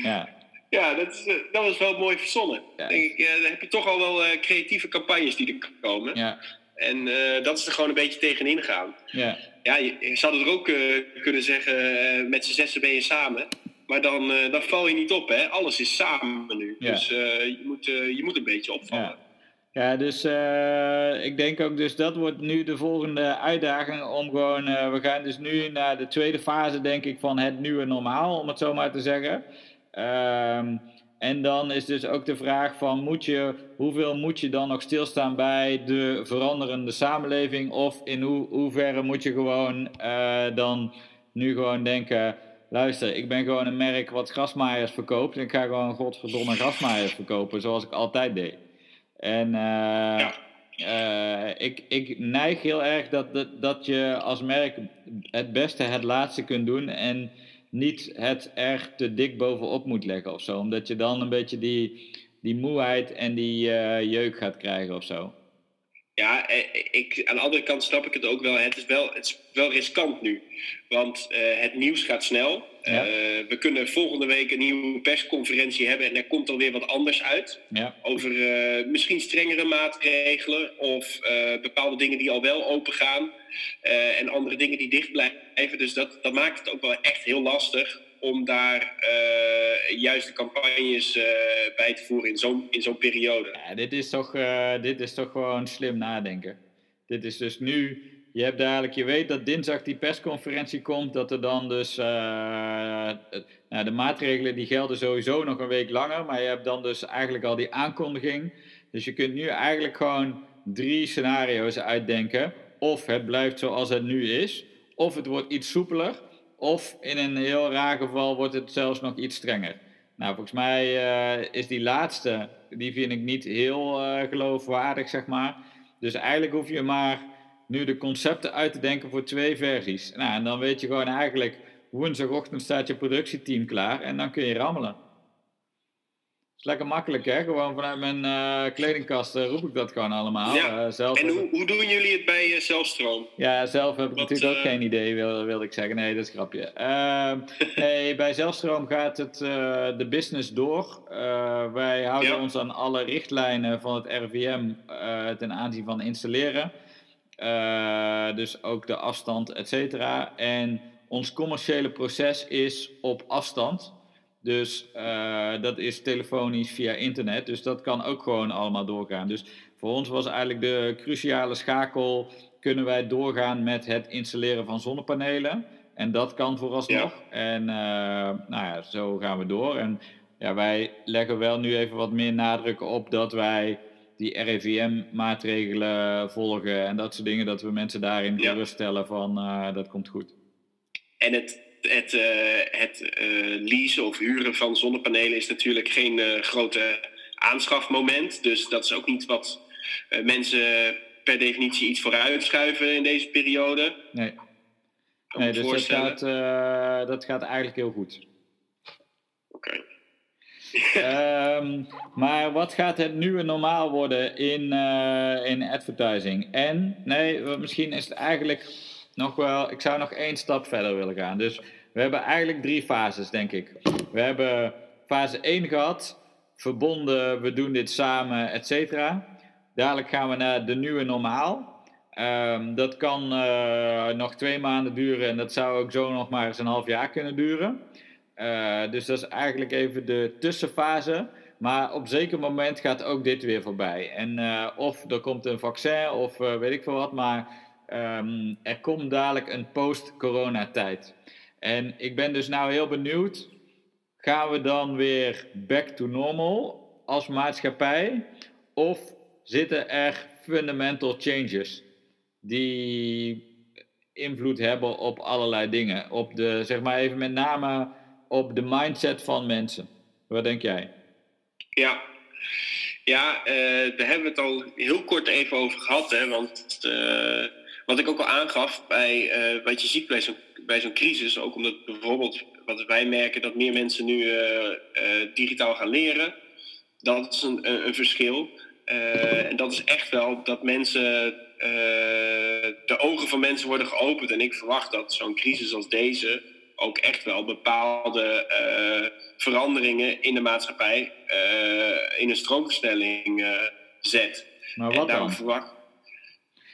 [0.03, 0.29] Ja.
[0.71, 2.63] Ja, dat, is, dat was wel mooi verzonnen.
[2.77, 2.89] Ja.
[2.89, 6.17] Denk ik, dan heb je toch al wel creatieve campagnes die er komen.
[6.17, 6.39] Ja.
[6.75, 8.95] En uh, dat is er gewoon een beetje tegenin gaan.
[9.07, 12.95] Ja, ja je, je zou er ook uh, kunnen zeggen, uh, met z'n zessen ben
[12.95, 13.49] je samen.
[13.93, 15.49] Maar dan, dan val je niet op, hè.
[15.49, 16.77] Alles is samen nu.
[16.79, 16.91] Ja.
[16.91, 19.05] Dus je, moet, je moet een beetje opvallen.
[19.05, 19.17] Ja.
[19.73, 20.25] Ja, dus
[21.25, 25.39] ik denk ook, dus dat wordt nu de volgende uitdaging om gewoon, we gaan dus
[25.39, 28.93] nu naar de tweede fase, denk ik, van het nieuwe normaal, om het zo maar
[28.93, 29.45] te zeggen.
[29.91, 30.77] Ehm
[31.23, 34.83] en dan is dus ook de vraag van moet je, hoeveel moet je dan nog
[34.83, 37.71] stilstaan bij de veranderende samenleving?
[37.71, 39.89] Of in ho hoeverre moet je gewoon
[40.55, 40.93] dan
[41.33, 42.37] nu gewoon denken,
[42.73, 45.37] luister, ik ben gewoon een merk wat grasmaaiers verkoopt.
[45.37, 48.55] En ik ga gewoon godverdomme grasmaaiers verkopen zoals ik altijd deed.
[49.17, 50.35] En uh, ja.
[50.77, 54.79] uh, ik, ik neig heel erg dat, dat, dat je als merk
[55.31, 56.89] het beste het laatste kunt doen.
[56.89, 57.31] En
[57.71, 60.59] niet het erg te dik bovenop moet leggen of zo.
[60.59, 65.05] Omdat je dan een beetje die, die moeheid en die uh, jeuk gaat krijgen of
[65.05, 65.33] zo.
[66.15, 68.59] Ja, eh, ik, aan de andere kant snap ik het ook wel.
[68.59, 70.43] Het is wel, het is wel riskant nu.
[70.89, 72.71] Want uh, het nieuws gaat snel.
[72.83, 73.07] Ja.
[73.07, 73.13] Uh,
[73.49, 77.61] we kunnen volgende week een nieuwe persconferentie hebben en er komt alweer wat anders uit.
[77.69, 77.97] Ja.
[78.03, 81.19] Over uh, misschien strengere maatregelen of
[81.63, 83.33] bepaalde dingen die al wel open gaan.
[84.17, 85.79] en andere dingen die dicht blijven.
[85.79, 90.33] Dus dat, dat maakt het ook wel echt heel lastig om daar uh, juist de
[90.33, 91.23] campagnes uh,
[91.77, 93.59] bij te voeren in zo'n in zo'n periode.
[93.69, 96.59] Ja, dit, is toch, uh, dit is toch gewoon slim nadenken.
[97.07, 101.31] Dit is dus nu, je hebt dadelijk, je weet dat dinsdag die persconferentie komt, dat
[101.31, 103.19] er dan dus, nou,
[103.69, 107.45] de maatregelen die gelden sowieso nog een week langer, maar je hebt dan dus eigenlijk
[107.45, 108.53] al die aankondiging.
[108.91, 112.53] Dus je kunt nu eigenlijk gewoon drie scenario's uitdenken.
[112.79, 116.15] Of het blijft zoals het nu is, of het wordt iets soepeler,
[116.63, 119.77] of in een heel raar geval wordt het zelfs nog iets strenger.
[120.15, 125.27] Nou, volgens mij uh, is die laatste, die vind ik niet heel uh, geloofwaardig, zeg
[125.27, 125.57] maar.
[126.01, 127.21] Dus eigenlijk hoef je maar
[127.67, 130.13] nu de concepten uit te denken voor twee versies.
[130.17, 131.59] Nou, en dan weet je gewoon eigenlijk,
[131.91, 134.95] woensdagochtend staat je productieteam klaar en dan kun je rammelen.
[136.63, 137.43] Is lekker makkelijk, hè?
[137.43, 140.55] Gewoon vanuit mijn uh, kledingkast uh, roep ik dat gewoon allemaal.
[140.55, 140.85] Ja.
[140.85, 143.27] Uh, zelf en hoe, hoe doen jullie het bij Zelfstroom?
[143.37, 145.97] Ja, zelf heb ik Wat, natuurlijk ook geen idee, wil, wilde ik zeggen.
[145.97, 146.65] Nee, dat is een grapje.
[146.65, 147.39] Ehm,
[147.85, 149.39] nee, bij Zelfstroom gaat het
[149.99, 151.03] de business door.
[151.73, 152.41] wij houden ja.
[152.41, 154.71] ons aan alle richtlijnen van het RVM
[155.39, 156.73] ten aanzien van installeren.
[158.37, 160.33] dus ook de afstand, et cetera.
[160.37, 164.01] En ons commerciële proces is op afstand.
[164.43, 167.47] Dus uh, dat is telefonisch via internet.
[167.47, 169.29] Dus dat kan ook gewoon allemaal doorgaan.
[169.29, 169.45] Dus
[169.77, 175.67] voor ons was eigenlijk de cruciale schakel: kunnen wij doorgaan met het installeren van zonnepanelen?
[175.95, 177.23] En dat kan vooralsnog.
[177.31, 177.31] Ja.
[177.31, 179.77] En uh, nou ja, zo gaan we door.
[179.77, 180.01] En
[180.39, 183.79] ja, wij leggen wel nu even wat meer nadruk op dat wij
[184.17, 187.47] die RIVM-maatregelen volgen en dat soort dingen.
[187.47, 190.35] Dat we mensen daarin geruststellen van uh, dat komt goed.
[191.19, 192.23] En het het, uh,
[192.71, 198.43] het uh, leasen of huren van zonnepanelen is natuurlijk geen uh, grote aanschafmoment.
[198.43, 199.61] Dus dat is ook niet wat
[200.23, 203.95] mensen per definitie iets vooruit schuiven in deze periode.
[204.13, 204.35] Nee,
[205.37, 206.21] nee dus dat gaat,
[207.09, 208.27] dat gaat eigenlijk heel goed.
[209.49, 209.69] Oké.
[209.69, 209.85] Okay.
[211.57, 214.73] um, maar wat gaat het nieuwe normaal worden in,
[215.45, 216.49] in advertising?
[216.53, 218.65] En, nee, misschien is het eigenlijk
[219.15, 221.39] nog wel, ik zou nog één stap verder willen gaan.
[221.39, 221.61] Dus
[221.93, 223.73] we hebben eigenlijk drie fases, denk ik.
[224.13, 224.75] We hebben
[225.07, 226.19] fase 1 gehad,
[226.57, 229.27] verbonden, we doen dit samen, et cetera.
[229.75, 231.71] Dadelijk gaan we naar de nieuwe normaal.
[232.19, 236.47] Um, dat kan uh, nog twee maanden duren en dat zou ook zo nog maar
[236.47, 237.81] eens een half jaar kunnen duren.
[238.37, 241.29] Uh, dus dat is eigenlijk even de tussenfase.
[241.59, 244.11] Maar op zeker moment gaat ook dit weer voorbij.
[244.11, 247.49] En uh, of er komt een vaccin of weet ik veel wat, maar
[247.93, 251.15] um, er komt dadelijk een post-corona-tijd.
[251.59, 253.49] En ik ben dus nou heel benieuwd,
[254.17, 258.27] gaan we dan weer back to normal als maatschappij?
[258.75, 261.83] Of zitten er fundamental changes
[262.41, 263.51] die
[264.13, 266.11] invloed hebben op allerlei dingen?
[266.11, 267.89] Op de, zeg maar even met name
[268.29, 269.89] op de mindset van mensen.
[270.29, 270.91] Wat denk jij?
[271.71, 272.03] Ja,
[273.05, 276.11] ja uh, daar hebben we het al heel kort even over gehad.
[276.11, 276.29] Hè?
[276.29, 277.45] Want uh,
[277.93, 279.15] wat ik ook al aangaf, bij,
[279.55, 283.43] uh, wat je ziet bij zo'n bij zo'n crisis, ook omdat bijvoorbeeld wat wij merken
[283.43, 286.35] dat meer mensen nu uh, uh, digitaal gaan leren,
[286.99, 288.49] dat is een, een, een verschil.
[288.85, 291.35] En dat is echt wel dat mensen,
[292.87, 294.31] de ogen van mensen worden geopend.
[294.31, 296.43] En ik verwacht dat zo'n crisis als deze
[296.77, 298.47] ook echt wel bepaalde
[299.37, 301.13] veranderingen in de maatschappij
[302.19, 303.47] in een stroomversnelling
[304.01, 304.47] zet.
[304.75, 305.33] Maar wat dan?
[305.33, 305.73] Verwacht,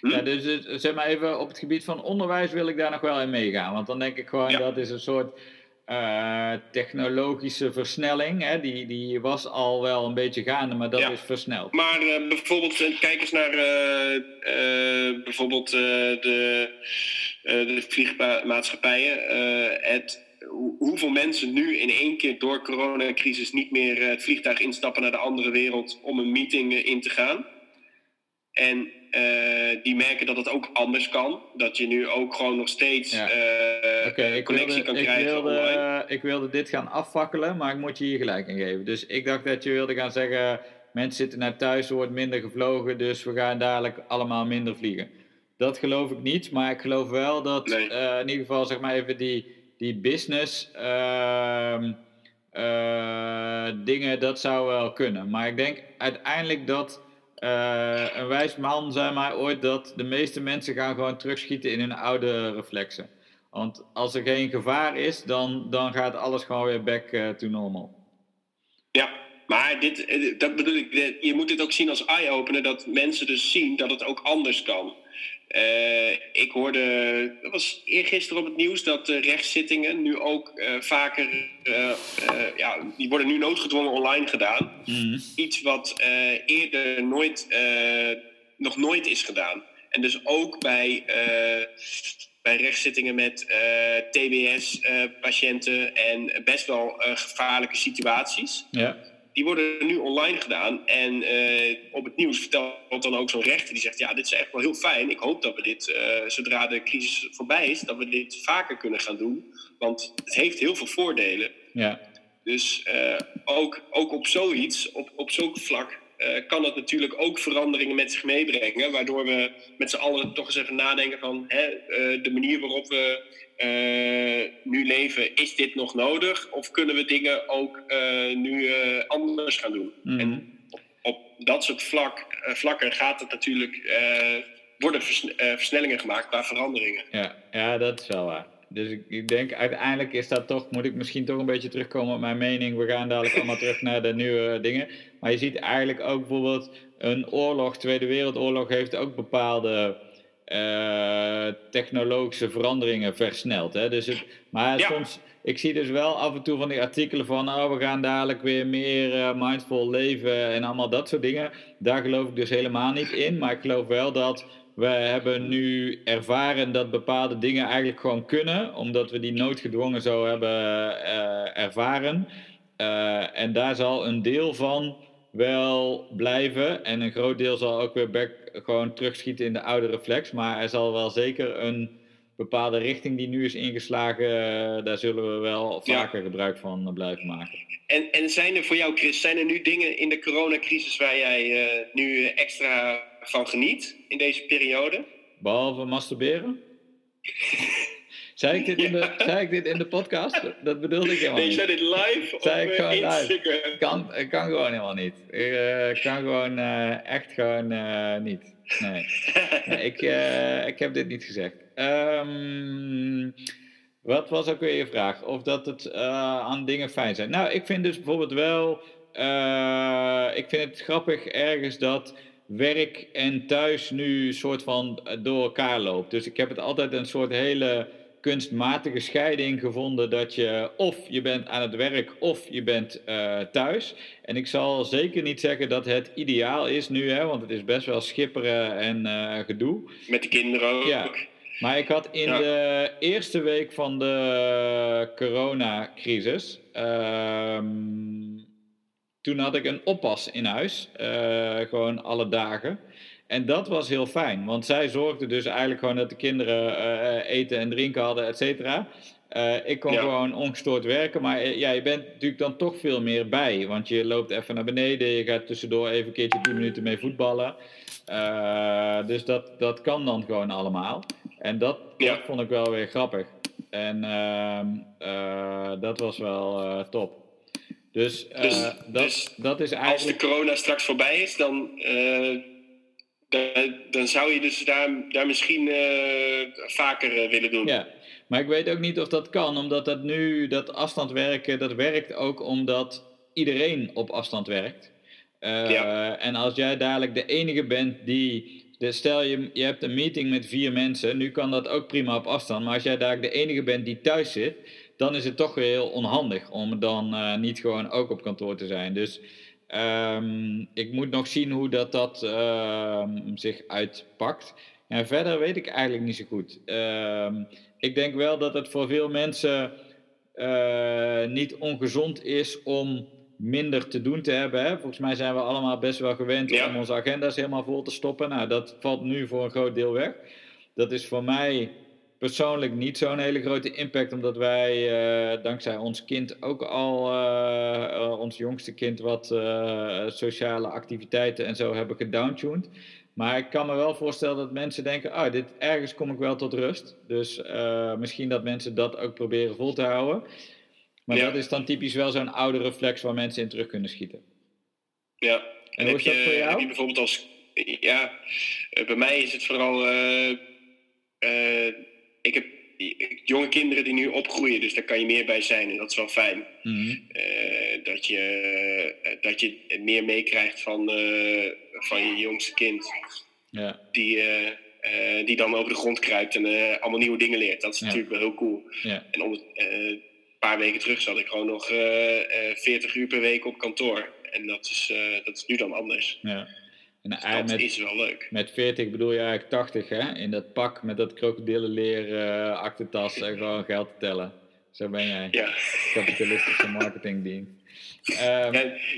[0.01, 0.09] Hm?
[0.09, 3.21] Ja, dus zeg maar even op het gebied van onderwijs wil ik daar nog wel
[3.21, 3.73] in meegaan.
[3.73, 5.39] Want dan denk ik gewoon dat is een soort
[5.91, 8.43] uh, technologische versnelling.
[8.43, 8.61] Hè?
[8.61, 11.73] Die, die was al wel een beetje gaande, maar dat is versneld.
[11.73, 16.19] Maar uh, bijvoorbeeld, eh, kijk eens naar uh, bijvoorbeeld de,
[17.43, 19.19] de vliegmaatschappijen.
[19.81, 20.27] het,
[20.79, 25.17] hoeveel mensen nu in één keer door coronacrisis niet meer het vliegtuig instappen naar de
[25.17, 27.47] andere wereld om een meeting in te gaan.
[28.59, 31.43] En uh, die merken dat het ook anders kan.
[31.57, 33.29] Dat je nu ook gewoon nog steeds ja.
[34.17, 36.05] uh, connectie kan ik krijgen wilde, online.
[36.07, 38.85] Ik wilde dit gaan afvakkelen, maar ik moet je hier gelijk in geven.
[38.85, 40.61] Dus ik dacht dat je wilde gaan zeggen...
[40.93, 42.99] mensen zitten naar thuis, er wordt minder gevlogen...
[42.99, 45.11] dus we gaan dadelijk allemaal minder vliegen.
[45.57, 47.91] Dat geloof ik niet, maar ik geloof wel dat nee.
[47.91, 50.71] uh, in ieder geval zeg maar even die, die business...
[50.77, 51.83] Uh,
[53.85, 55.31] dingen, dat zou wel kunnen.
[55.31, 57.01] Maar ik denk uiteindelijk dat
[57.41, 61.81] uh, een wijs man zei mij ooit dat de meeste mensen gaan gewoon terugschieten in
[61.81, 63.11] hun oude reflexen.
[63.51, 67.49] Want als er geen gevaar is, dan, dan gaat alles gewoon weer back uh, to
[67.49, 67.95] normal.
[68.91, 69.11] Ja,
[69.47, 73.27] maar dit, eh, dat bedoel ik, je moet dit ook zien als eye-opener, dat mensen
[73.27, 74.95] dus zien dat het ook anders kan.
[75.49, 80.81] Uh, ik hoorde, dat was eergisteren op het nieuws, dat de rechtszittingen nu ook uh,
[80.81, 81.93] vaker, uh,
[82.57, 84.73] ja, die worden nu noodgedwongen online gedaan.
[84.85, 85.23] Mm.
[85.37, 85.95] Iets wat
[86.47, 87.47] eerder nooit,
[88.57, 89.63] nog nooit is gedaan.
[89.91, 91.05] En dus ook bij,
[92.43, 93.47] bij rechtszittingen met
[94.11, 98.65] TBS-patiënten en best wel gevaarlijke situaties.
[98.71, 98.97] Ja
[99.39, 100.87] die worden nu online gedaan.
[100.87, 104.33] En uh, op het nieuws vertelt dan ook zo'n rechter die zegt: Ja, dit is
[104.33, 105.11] echt wel heel fijn.
[105.11, 108.77] Ik hoop dat we dit, uh, zodra de crisis voorbij is, dat we dit vaker
[108.77, 109.55] kunnen gaan doen.
[109.79, 111.51] Want het heeft heel veel voordelen.
[111.73, 112.01] Ja.
[112.45, 115.99] Dus uh, ook, ook op zoiets, op, op zo'n vlak,
[116.47, 118.93] kan het natuurlijk ook veranderingen met zich meebrengen.
[118.93, 121.69] Waardoor we met z'n allen toch eens even nadenken van hè,
[122.23, 123.23] de manier waarop we
[124.63, 126.51] nu leven, is dit nog nodig?
[126.51, 127.83] Of kunnen we dingen ook
[128.35, 128.71] nu
[129.09, 129.93] anders gaan doen?
[130.03, 130.21] Mhm.
[130.21, 133.77] En op, op dat soort vlak, vlakken gaat het natuurlijk
[134.79, 137.05] worden versnellingen gemaakt qua veranderingen.
[137.11, 138.47] Ja, ja, dat is wel waar.
[138.69, 142.15] Dus ik, ik, denk uiteindelijk is dat toch, moet ik misschien toch een beetje terugkomen
[142.15, 142.77] op mijn mening.
[142.77, 144.89] We gaan dadelijk allemaal terug naar de nieuwe dingen.
[145.21, 149.97] Maar je ziet eigenlijk ook bijvoorbeeld een oorlog, Tweede Wereldoorlog, heeft ook bepaalde
[150.53, 153.75] uh, technologische veranderingen versneld.
[153.75, 153.89] Hè?
[153.89, 157.49] Dus het, maar soms, ik zie dus wel af en toe van die artikelen van,
[157.49, 161.51] oh, we gaan dadelijk weer meer uh, mindful leven en allemaal dat soort dingen.
[161.79, 163.39] Daar geloof ik dus helemaal niet in.
[163.39, 168.75] Maar ik geloof wel dat we hebben nu ervaren dat bepaalde dingen eigenlijk gewoon kunnen,
[168.75, 172.29] omdat we die noodgedwongen zo hebben uh, ervaren.
[173.33, 174.97] En daar zal een deel van
[175.31, 176.85] wel blijven.
[176.85, 178.31] En een groot deel zal ook weer back,
[178.65, 180.31] gewoon terugschieten in de oude reflex.
[180.31, 181.99] Maar er zal wel zeker een
[182.37, 186.25] bepaalde richting die nu is ingeslagen, uh, daar zullen we wel vaker ja.
[186.25, 187.59] gebruik van blijven maken.
[187.87, 191.17] En, en zijn er voor jou, Chris, zijn er nu dingen in de coronacrisis waar
[191.17, 195.05] jij uh, nu extra van geniet in deze periode?
[195.39, 196.61] Behalve masturberen?
[198.39, 200.41] Zei ik, dit in de, zei ik dit in de podcast?
[200.63, 201.57] Dat bedoelde ik helemaal niet.
[201.57, 203.11] Nee, zei dit live zei op Instagram?
[203.11, 203.77] Live.
[203.79, 205.15] Kan, kan gewoon helemaal niet.
[205.31, 208.55] Ik uh, kan gewoon uh, echt gewoon uh, niet.
[208.79, 209.07] Nee,
[209.65, 210.01] nee ik,
[210.67, 211.55] ik heb dit niet gezegd.
[211.75, 213.35] Um,
[214.03, 215.23] wat was ook weer je vraag?
[215.23, 217.31] Of dat het aan dingen fijn zijn.
[217.31, 218.73] Nou, ik vind dus bijvoorbeeld wel...
[220.35, 222.15] ik vind het grappig ergens dat
[222.47, 226.11] werk en thuis nu een soort van door elkaar loopt.
[226.11, 227.89] Dus ik heb het altijd een soort hele
[228.21, 233.41] kunstmatige scheiding gevonden dat je of je bent aan het werk of je bent uh,
[233.41, 233.95] thuis.
[234.23, 237.65] En ik zal zeker niet zeggen dat het ideaal is nu, hè, want het is
[237.65, 239.91] best wel schipperen en uh, gedoe.
[240.09, 240.85] Met de kinderen ook.
[240.85, 241.11] Ja.
[241.59, 242.39] Maar ik had in ja.
[242.39, 246.61] de eerste week van de coronacrisis.
[246.75, 247.59] Uh,
[249.21, 252.79] toen had ik een oppas in huis, uh, gewoon alle dagen.
[253.29, 257.31] En dat was heel fijn, want zij zorgde dus eigenlijk gewoon dat de kinderen uh,
[257.31, 258.89] eten en drinken hadden, et cetera.
[259.37, 260.01] Uh, ik kon ja.
[260.01, 263.67] gewoon ongestoord werken, maar ja, je bent natuurlijk dan toch veel meer bij.
[263.67, 266.99] Want je loopt even naar beneden, je gaat tussendoor even een keertje 10 minuten mee
[266.99, 267.55] voetballen.
[268.11, 271.05] Uh, dus dat, dat kan dan gewoon allemaal.
[271.39, 272.15] En dat, ja.
[272.15, 273.27] dat vond ik wel weer grappig.
[273.71, 277.13] En uh, dat was wel top.
[277.93, 280.03] Dus, dus, dat, dus dat is eigenlijk...
[280.03, 281.71] Als de corona straks voorbij is, dan
[283.29, 287.67] dan, dan zou je dus daar, daar misschien uh, vaker uh, willen doen.
[287.67, 287.89] Ja,
[288.27, 291.75] maar ik weet ook niet of dat kan, omdat dat nu, dat afstand werken, dat
[291.75, 294.93] werkt ook omdat iedereen op afstand werkt.
[295.41, 296.19] Uh, ja.
[296.19, 298.67] En als jij dadelijk de enige bent die.
[298.79, 302.17] Dus stel je, je hebt een meeting met vier mensen, nu kan dat ook prima
[302.17, 302.65] op afstand.
[302.65, 304.55] Maar als jij dadelijk de enige bent die thuis zit,
[304.97, 308.67] dan is het toch weer heel onhandig om dan niet gewoon ook op kantoor te
[308.67, 308.95] zijn.
[308.95, 309.21] Dus
[309.77, 314.55] Um, ik moet nog zien hoe dat, dat um, zich uitpakt.
[314.87, 316.61] En verder weet ik eigenlijk niet zo goed.
[316.67, 319.73] Um, ik denk wel dat het voor veel mensen
[320.35, 324.63] uh, niet ongezond is om minder te doen te hebben.
[324.63, 324.79] Hè?
[324.79, 326.69] Volgens mij zijn we allemaal best wel gewend ja.
[326.69, 328.29] om onze agenda's helemaal vol te stoppen.
[328.29, 330.15] Nou, dat valt nu voor een groot deel weg.
[330.75, 331.71] Dat is voor mij
[332.19, 334.75] persoonlijk niet zo'n hele grote impact, omdat wij
[335.37, 339.27] uh, dankzij ons kind ook al, uh, uh, ons jongste kind, wat
[340.07, 342.69] sociale activiteiten en zo hebben gedowntuned.
[343.15, 346.37] Maar ik kan me wel voorstellen dat mensen denken, ah, dit, ergens kom ik wel
[346.37, 346.97] tot rust.
[347.07, 347.43] Dus
[347.99, 350.23] misschien dat mensen dat ook proberen vol te houden.
[351.05, 351.25] Maar ja.
[351.25, 354.23] dat is dan typisch wel zo'n oude reflex waar mensen in terug kunnen schieten.
[355.17, 355.35] Ja.
[355.35, 356.51] En, en hoe is dat je, voor jou?
[356.51, 357.27] Heb je bijvoorbeeld als...
[357.81, 358.13] Ja,
[358.87, 359.87] bij mij is het vooral
[362.29, 362.47] ik heb
[363.25, 365.97] jonge kinderen die nu opgroeien, dus daar kan je meer bij zijn en dat is
[365.97, 366.47] wel fijn.
[366.63, 367.09] Mm-hmm.
[367.13, 372.87] Uh, dat, je, uh, dat je meer meekrijgt van, uh, van je jongste kind.
[373.51, 373.81] Ja.
[373.93, 374.19] Die,
[375.25, 376.45] die dan over de grond kruipt en
[376.81, 377.61] allemaal nieuwe dingen leert.
[377.61, 377.87] Dat is Ja.
[377.87, 378.63] natuurlijk wel heel cool.
[378.83, 379.07] Ja.
[379.11, 380.03] En om, een
[380.39, 384.13] paar weken terug zat ik gewoon nog 40 uur per week op kantoor.
[384.31, 384.93] En dat is,
[385.25, 386.19] dat is nu dan anders.
[386.23, 386.49] Ja.
[387.09, 388.27] En dat met, is wel leuk.
[388.31, 390.15] met 40 bedoel je eigenlijk 80, hè?
[390.15, 394.33] In dat pak met dat krokodillenleer uh, achtertas en gewoon geld te tellen.
[394.71, 395.29] Zo ben jij.
[395.31, 395.49] Ja.
[395.95, 397.57] Kapitalistische marketingdien.
[398.11, 398.53] Um,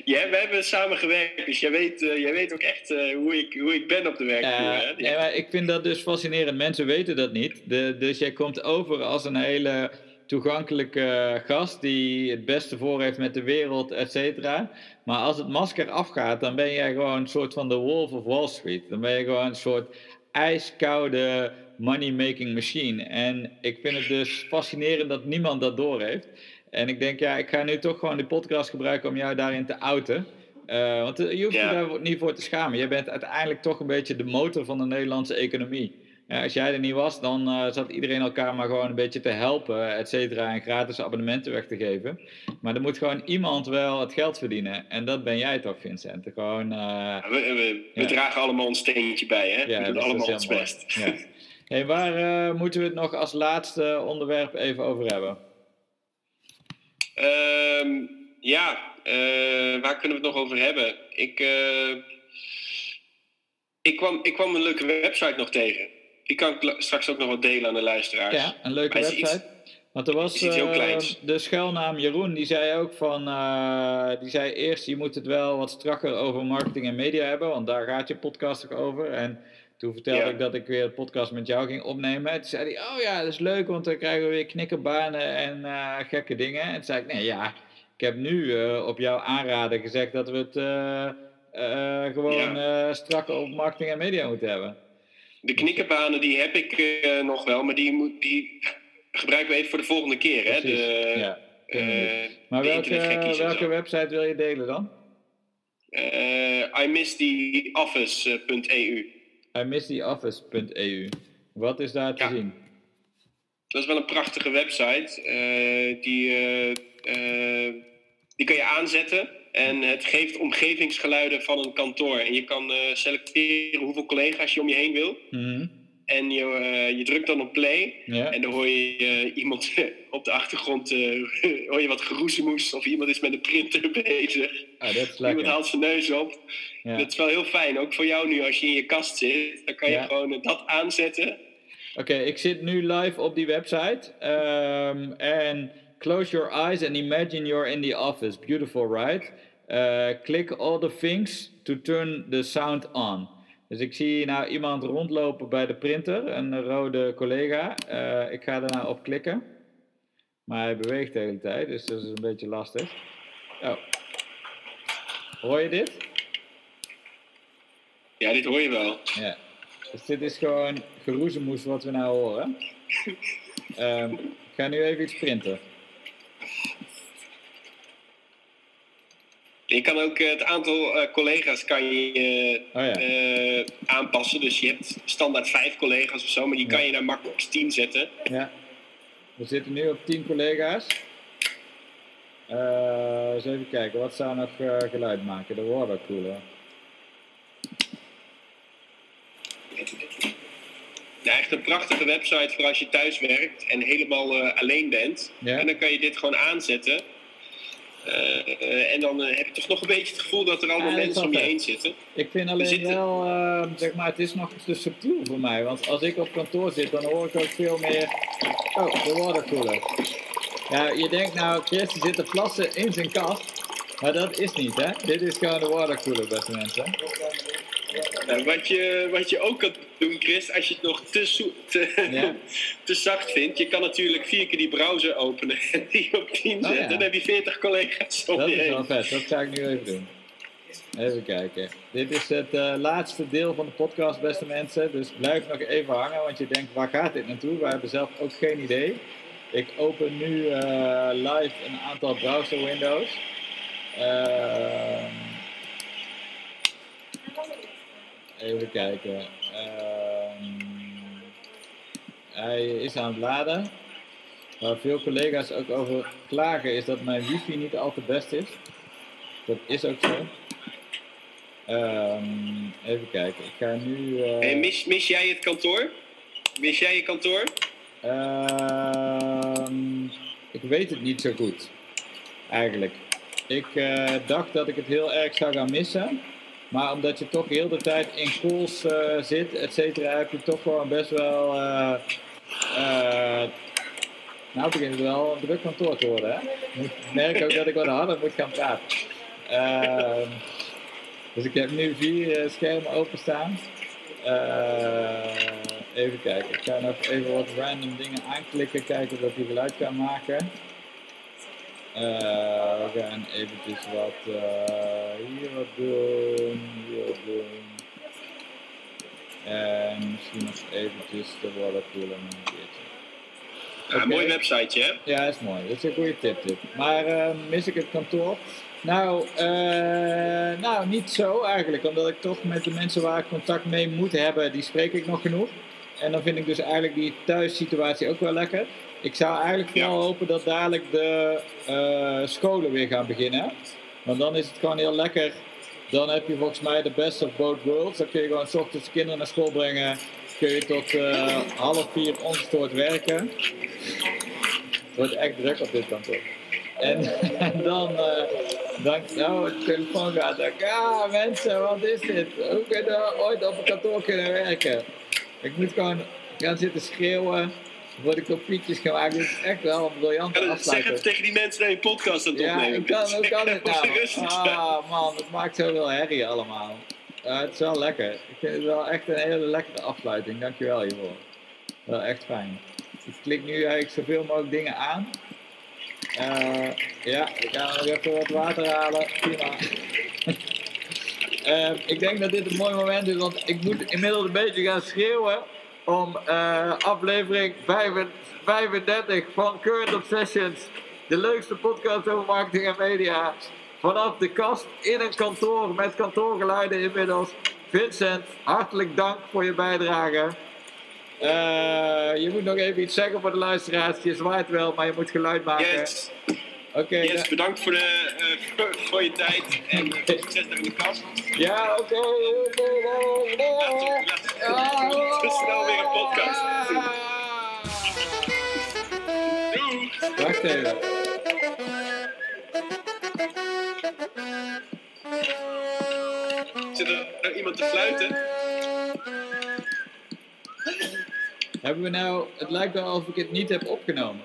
[0.05, 3.39] ja, we hebben samen gewerkt, dus jij weet, uh, jij weet ook echt uh, hoe,
[3.39, 4.95] ik, hoe ik ben op de werkvloer.
[4.97, 6.57] Ja, maar ik vind dat dus fascinerend.
[6.57, 7.63] Mensen weten dat niet.
[7.65, 9.91] De, dus jij komt over als een hele
[10.31, 14.71] toegankelijke gast die het beste voor heeft met de wereld, et cetera.
[15.05, 18.25] Maar als het masker afgaat, dan ben jij gewoon een soort van de Wolf of
[18.25, 18.89] Wall Street.
[18.89, 19.97] Dan ben je gewoon een soort
[20.33, 23.03] ijskoude money-making machine.
[23.03, 26.29] En ik vind het dus fascinerend dat niemand dat doorheeft.
[26.71, 29.67] En ik denk, ja, ik ga nu toch gewoon die podcast gebruiken om jou daarin
[29.67, 30.27] te outen.
[30.67, 32.79] Uh, want je hoeft je daar niet voor te schamen.
[32.79, 35.93] Je bent uiteindelijk toch een beetje de motor van de Nederlandse economie.
[36.31, 39.21] Ja, als jij er niet was, dan uh, zat iedereen elkaar maar gewoon een beetje
[39.21, 42.21] te helpen, et cetera, en gratis abonnementen weg te geven.
[42.61, 44.91] Maar er moet gewoon iemand wel het geld verdienen.
[44.91, 46.27] En dat ben jij toch, Vincent?
[46.35, 49.83] Gewoon, uh, we, we, dragen allemaal ons steentje bij, hè?
[49.85, 50.95] we doen allemaal ons best.
[50.95, 51.15] Ja.
[51.65, 55.39] Hey, waar moeten we het nog als laatste onderwerp even over hebben?
[57.15, 58.07] Ehm,
[58.41, 58.79] ja,
[59.81, 60.95] waar kunnen we het nog over hebben?
[61.11, 61.41] Ik,
[63.83, 65.99] ik, kwam, ik kwam een leuke website nog tegen.
[66.31, 68.35] Die kan ik straks ook nog wat delen aan de luisteraars.
[68.35, 69.43] Ja, een leuke website.
[69.93, 73.19] Want er was uh, de schuilnaam Jeroen, die zei ook van,
[74.21, 77.67] die zei eerst je moet het wel wat strakker over marketing en media hebben, want
[77.67, 79.13] daar gaat je podcast ook over.
[79.13, 79.41] En
[79.77, 82.33] toen vertelde ik dat ik weer een podcast met jou ging opnemen.
[82.33, 85.65] Toen zei hij, oh ja, dat is leuk, want dan krijgen we weer knikkerbanen en
[86.09, 86.63] gekke dingen.
[86.63, 87.55] En toen zei ik, nee ja,
[87.97, 91.09] ik heb nu uh, op jouw aanraden gezegd dat we het uh,
[91.63, 92.95] uh, gewoon ja.
[92.95, 94.77] strak op marketing en media moeten hebben.
[95.41, 98.59] De knikkerbanen die heb ik nog wel, maar die, moet, die
[99.11, 100.53] gebruiken we even voor de volgende keer.
[100.53, 100.61] Hè?
[100.61, 101.39] De, ja,
[102.49, 104.91] maar welke, welke website wil je delen dan?
[106.85, 109.07] imisstheoffice.eu
[109.53, 111.09] imisstheoffice.eu
[111.53, 112.53] Wat is daar te zien?
[113.69, 115.21] Dat is wel een prachtige website.
[116.01, 116.29] die
[118.37, 122.19] die kan je aanzetten en het geeft omgevingsgeluiden van een kantoor.
[122.19, 125.19] En je kan uh, selecteren hoeveel collega's je om je heen wil.
[125.31, 125.67] Mhm.
[126.05, 129.73] En je, uh, je drukt dan op play en dan hoor je uh, iemand
[130.11, 130.91] op de achtergrond
[131.71, 134.65] hoor je wat geroezemoes of iemand is met een printer bezig.
[134.79, 136.39] Ah, dat is iemand haalt zijn neus op.
[136.83, 139.63] Dat is wel heel fijn, ook voor jou nu als je in je kast zit.
[139.65, 141.39] Dan kan je gewoon dat aanzetten.
[141.95, 144.13] Oké, ik zit nu live op die website.
[144.23, 148.37] Um, en close your eyes and imagine you're in the office.
[148.37, 149.33] Beautiful, right?
[149.71, 153.29] Uh, click all the things to turn the sound on.
[153.69, 157.75] Dus ik zie nou iemand rondlopen bij de printer, een rode collega.
[157.91, 159.43] Uh, ik ga er nou op klikken.
[160.45, 162.93] Maar hij beweegt de hele tijd, dus dat is een beetje lastig.
[163.63, 163.77] Oh.
[165.41, 165.93] Hoor je dit?
[168.19, 168.99] Ja, dit hoor je wel.
[169.15, 169.37] Ja.
[169.93, 172.57] Dus dit is gewoon geroezemoes wat we nou horen.
[173.79, 174.13] um,
[174.51, 175.59] ik ga nu even iets printen.
[179.71, 183.01] Je kan ook eh, het aantal uh, collega's kan je, oh, ja.
[183.01, 184.41] uh, aanpassen.
[184.41, 187.71] Dus je hebt standaard vijf collega's of zo, maar die kan je naar max 10
[187.71, 188.09] zetten.
[188.25, 188.51] Ja.
[189.35, 190.87] We zitten nu op 10 collega's.
[193.35, 194.51] eens even kijken, wat zou nog
[194.91, 195.55] geluid maken?
[195.55, 196.37] De watercooler.
[201.31, 205.33] Ja, echt een prachtige website voor als je thuis werkt en helemaal alleen bent.
[205.39, 205.59] Ja.
[205.59, 207.01] En dan kan je dit gewoon aanzetten.
[208.07, 211.23] Uh, en dan heb je toch nog een beetje het gevoel dat er allemaal mensen
[211.23, 211.93] om je heen zitten.
[212.15, 212.95] Ik vind alleen zitten...
[212.95, 215.65] wel, zeg maar, het is nog te subtiel voor mij.
[215.65, 218.09] Want als ik op kantoor zit, dan hoor ik ook veel meer...
[218.75, 219.83] Oh, de watercooler.
[220.69, 223.63] Ja, je denkt nou, Chris zit te plassen in zijn kast.
[224.01, 224.91] Maar dat is niet, hè?
[225.05, 226.85] Dit is gewoon de watercooler, beste mensen.
[228.27, 232.09] Nou, wat, je, wat je ook kan doen, Chris, als je het nog te, te,
[232.11, 232.35] ja.
[232.85, 236.63] te zacht vindt, je kan natuurlijk vier keer die browser openen en die op 10
[236.63, 236.89] zetten.
[236.89, 240.09] Dan heb je 40 collega's Dat is wel vet, dat ga ik nu even doen.
[240.99, 241.69] Even kijken.
[241.91, 244.93] Dit is het uh, laatste deel van de podcast, beste mensen.
[244.93, 247.59] Dus blijf nog even hangen, want je denkt, waar gaat dit naartoe?
[247.59, 248.97] Wij hebben zelf ook geen idee.
[249.51, 253.19] Ik open nu uh, live een aantal browser windows.
[253.99, 255.05] Uh,
[258.43, 259.27] Even kijken.
[259.53, 260.45] Ehm,
[262.31, 263.67] hij is aan het laden.
[264.61, 268.45] Waar veel collega's ook over klagen is dat mijn wifi niet al te best is.
[269.45, 270.27] Dat is ook zo.
[271.75, 273.45] Um, even kijken.
[273.45, 273.97] Ik ga nu.
[273.97, 274.57] Uh...
[274.57, 275.91] mis, mis jij het kantoor?
[276.61, 277.45] Mis jij je kantoor?
[278.05, 280.13] Um,
[280.51, 281.71] ik weet het niet zo goed.
[282.51, 282.95] Eigenlijk.
[283.47, 286.21] Ik uh, dacht dat ik het heel erg zou gaan missen.
[286.71, 290.43] Maar omdat je toch heel de tijd in calls uh, zit, et cetera, heb je
[290.43, 291.55] toch gewoon best wel.
[291.55, 291.95] Uh,
[292.79, 293.43] uh,
[294.53, 296.31] nou begint het wel een druk kantoor te worden.
[296.31, 296.39] Hè?
[296.83, 298.99] Ik merk ook dat ik wat harder moet gaan praten.
[299.49, 300.29] Ehm,
[301.33, 303.59] dus ik heb nu vier schermen openstaan.
[305.95, 309.97] even kijken, ik ga nog even wat random dingen aanklikken, kijken of hij geluid kan
[309.97, 310.51] maken.
[311.97, 314.43] Uh, we gaan eventjes wat uh,
[315.29, 317.79] hier wat doen, hier wat doen.
[319.45, 322.81] En misschien nog eventjes de watercooler nog een keertje.
[323.89, 324.07] Ja, Oké.
[324.07, 325.13] Mooi websiteje, hè?
[325.13, 325.61] Ja, is mooi.
[325.69, 326.57] Dat is een goede tip dit.
[326.77, 328.37] Maar eh, mis ik het kantoor?
[328.81, 331.85] Nou, eh, nou, niet zo eigenlijk.
[331.85, 335.07] Omdat ik toch met de mensen waar ik contact mee moet hebben, die spreek ik
[335.07, 335.49] nog genoeg.
[336.01, 338.67] En dan vind ik dus eigenlijk die thuissituatie ook wel lekker.
[339.01, 340.05] Ik zou eigenlijk vooral Ja.
[340.05, 343.53] hopen dat dadelijk de eh, scholen weer gaan beginnen.
[344.03, 345.33] Want dan is het gewoon heel lekker.
[345.91, 347.99] Dan heb je volgens mij de best of both worlds.
[347.99, 349.99] Dan kun je gewoon s ochtends de kinderen naar school brengen.
[350.39, 353.31] Kun je tot eh, half vier ongestoord werken.
[354.71, 356.21] Het wordt echt druk op dit kantoor.
[356.79, 357.05] En,
[357.39, 358.23] en dan, eh
[358.85, 362.27] dan, nou, de telefoon gaat, dan, ja mensen, wat is dit?
[362.51, 364.83] Hoe kunnen we ooit op een kantoor kunnen werken?
[365.41, 366.01] Ik moet gewoon
[366.39, 367.53] gaan zitten schreeuwen,
[368.03, 369.17] worden kopietjes gemaakt.
[369.17, 372.27] Is echt wel een briljante Ja, zeg even tegen die mensen dat je een podcast
[372.27, 373.13] aan het Ja, opnemen bent.
[373.13, 374.49] hoe kan het nou?
[374.49, 376.77] Ah man, het maakt zoveel herrie allemaal.
[377.23, 378.13] Ja, het is wel lekker.
[378.13, 380.41] Ik vind het wel echt een hele lekkere afsluiting.
[380.41, 381.17] Dankjewel hiervoor.
[381.85, 382.61] Wel echt fijn.
[383.07, 385.11] Ik klik nu eigenlijk zoveel mogelijk dingen aan.
[386.19, 386.69] Eh,
[387.05, 389.07] ja, ik ga nog even wat water halen.
[389.21, 389.49] Prima.
[391.45, 394.63] Eh, ik denk dat dit een mooi moment is, want ik moet inmiddels een beetje
[394.63, 395.39] gaan schreeuwen
[395.85, 397.55] om eh, aflevering
[398.45, 400.61] 35 van Current Obsessions,
[401.07, 403.35] de leukste podcast over marketing en media,
[403.81, 407.31] vanaf de kast in een kantoor met kantoorgeluiden inmiddels.
[407.69, 410.29] Vincent, hartelijk dank voor je bijdrage.
[411.19, 413.97] Eh, je moet nog even iets zeggen voor de luisteraars.
[414.03, 415.67] Je zwaait wel, maar je moet geluid maken.
[415.67, 416.11] Yes,
[416.73, 417.79] Oké, yes, da- bedankt voor, de,
[418.19, 418.27] eh,
[418.57, 421.03] voor, voor je tijd en succes in de kast.
[421.37, 421.97] ja, oké.
[421.97, 422.71] oké,
[430.41, 430.51] Zit
[436.89, 438.17] er nou iemand te fluiten?
[441.61, 444.23] Hebben we nou, het lijkt wel alsof ik het niet heb opgenomen.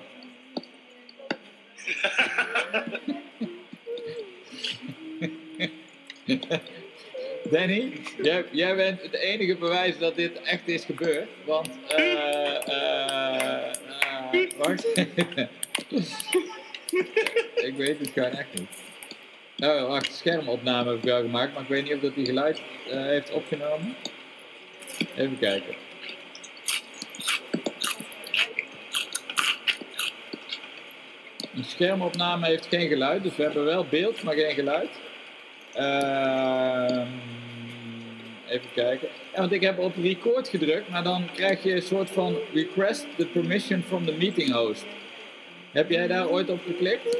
[7.50, 7.92] Danny,
[8.22, 11.28] jij, jij bent het enige bewijs dat dit echt is gebeurd.
[11.44, 13.68] Want, eh, eh,
[14.32, 14.86] eh, wacht.
[17.54, 18.68] ik weet het gewoon echt niet.
[19.58, 22.60] Oh, wacht, schermopname heb ik wel gemaakt, maar ik weet niet of dat die geluid
[22.90, 23.96] eh, heeft opgenomen.
[25.16, 25.74] Even kijken.
[31.54, 34.90] Een schermopname heeft geen geluid, dus we hebben wel beeld, maar geen geluid.
[35.72, 37.06] Ehm,
[38.48, 39.08] even kijken.
[39.36, 43.26] Want ik heb op record gedrukt, maar dan krijg je een soort van request the
[43.26, 44.84] permission from the meeting host.
[45.76, 47.16] Heb jij daar ooit op geklikt?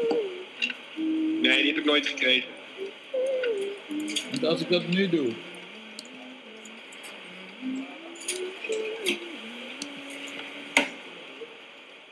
[1.40, 2.48] Nee, die heb ik nooit gekregen.
[4.30, 5.32] Want als ik dat nu doe.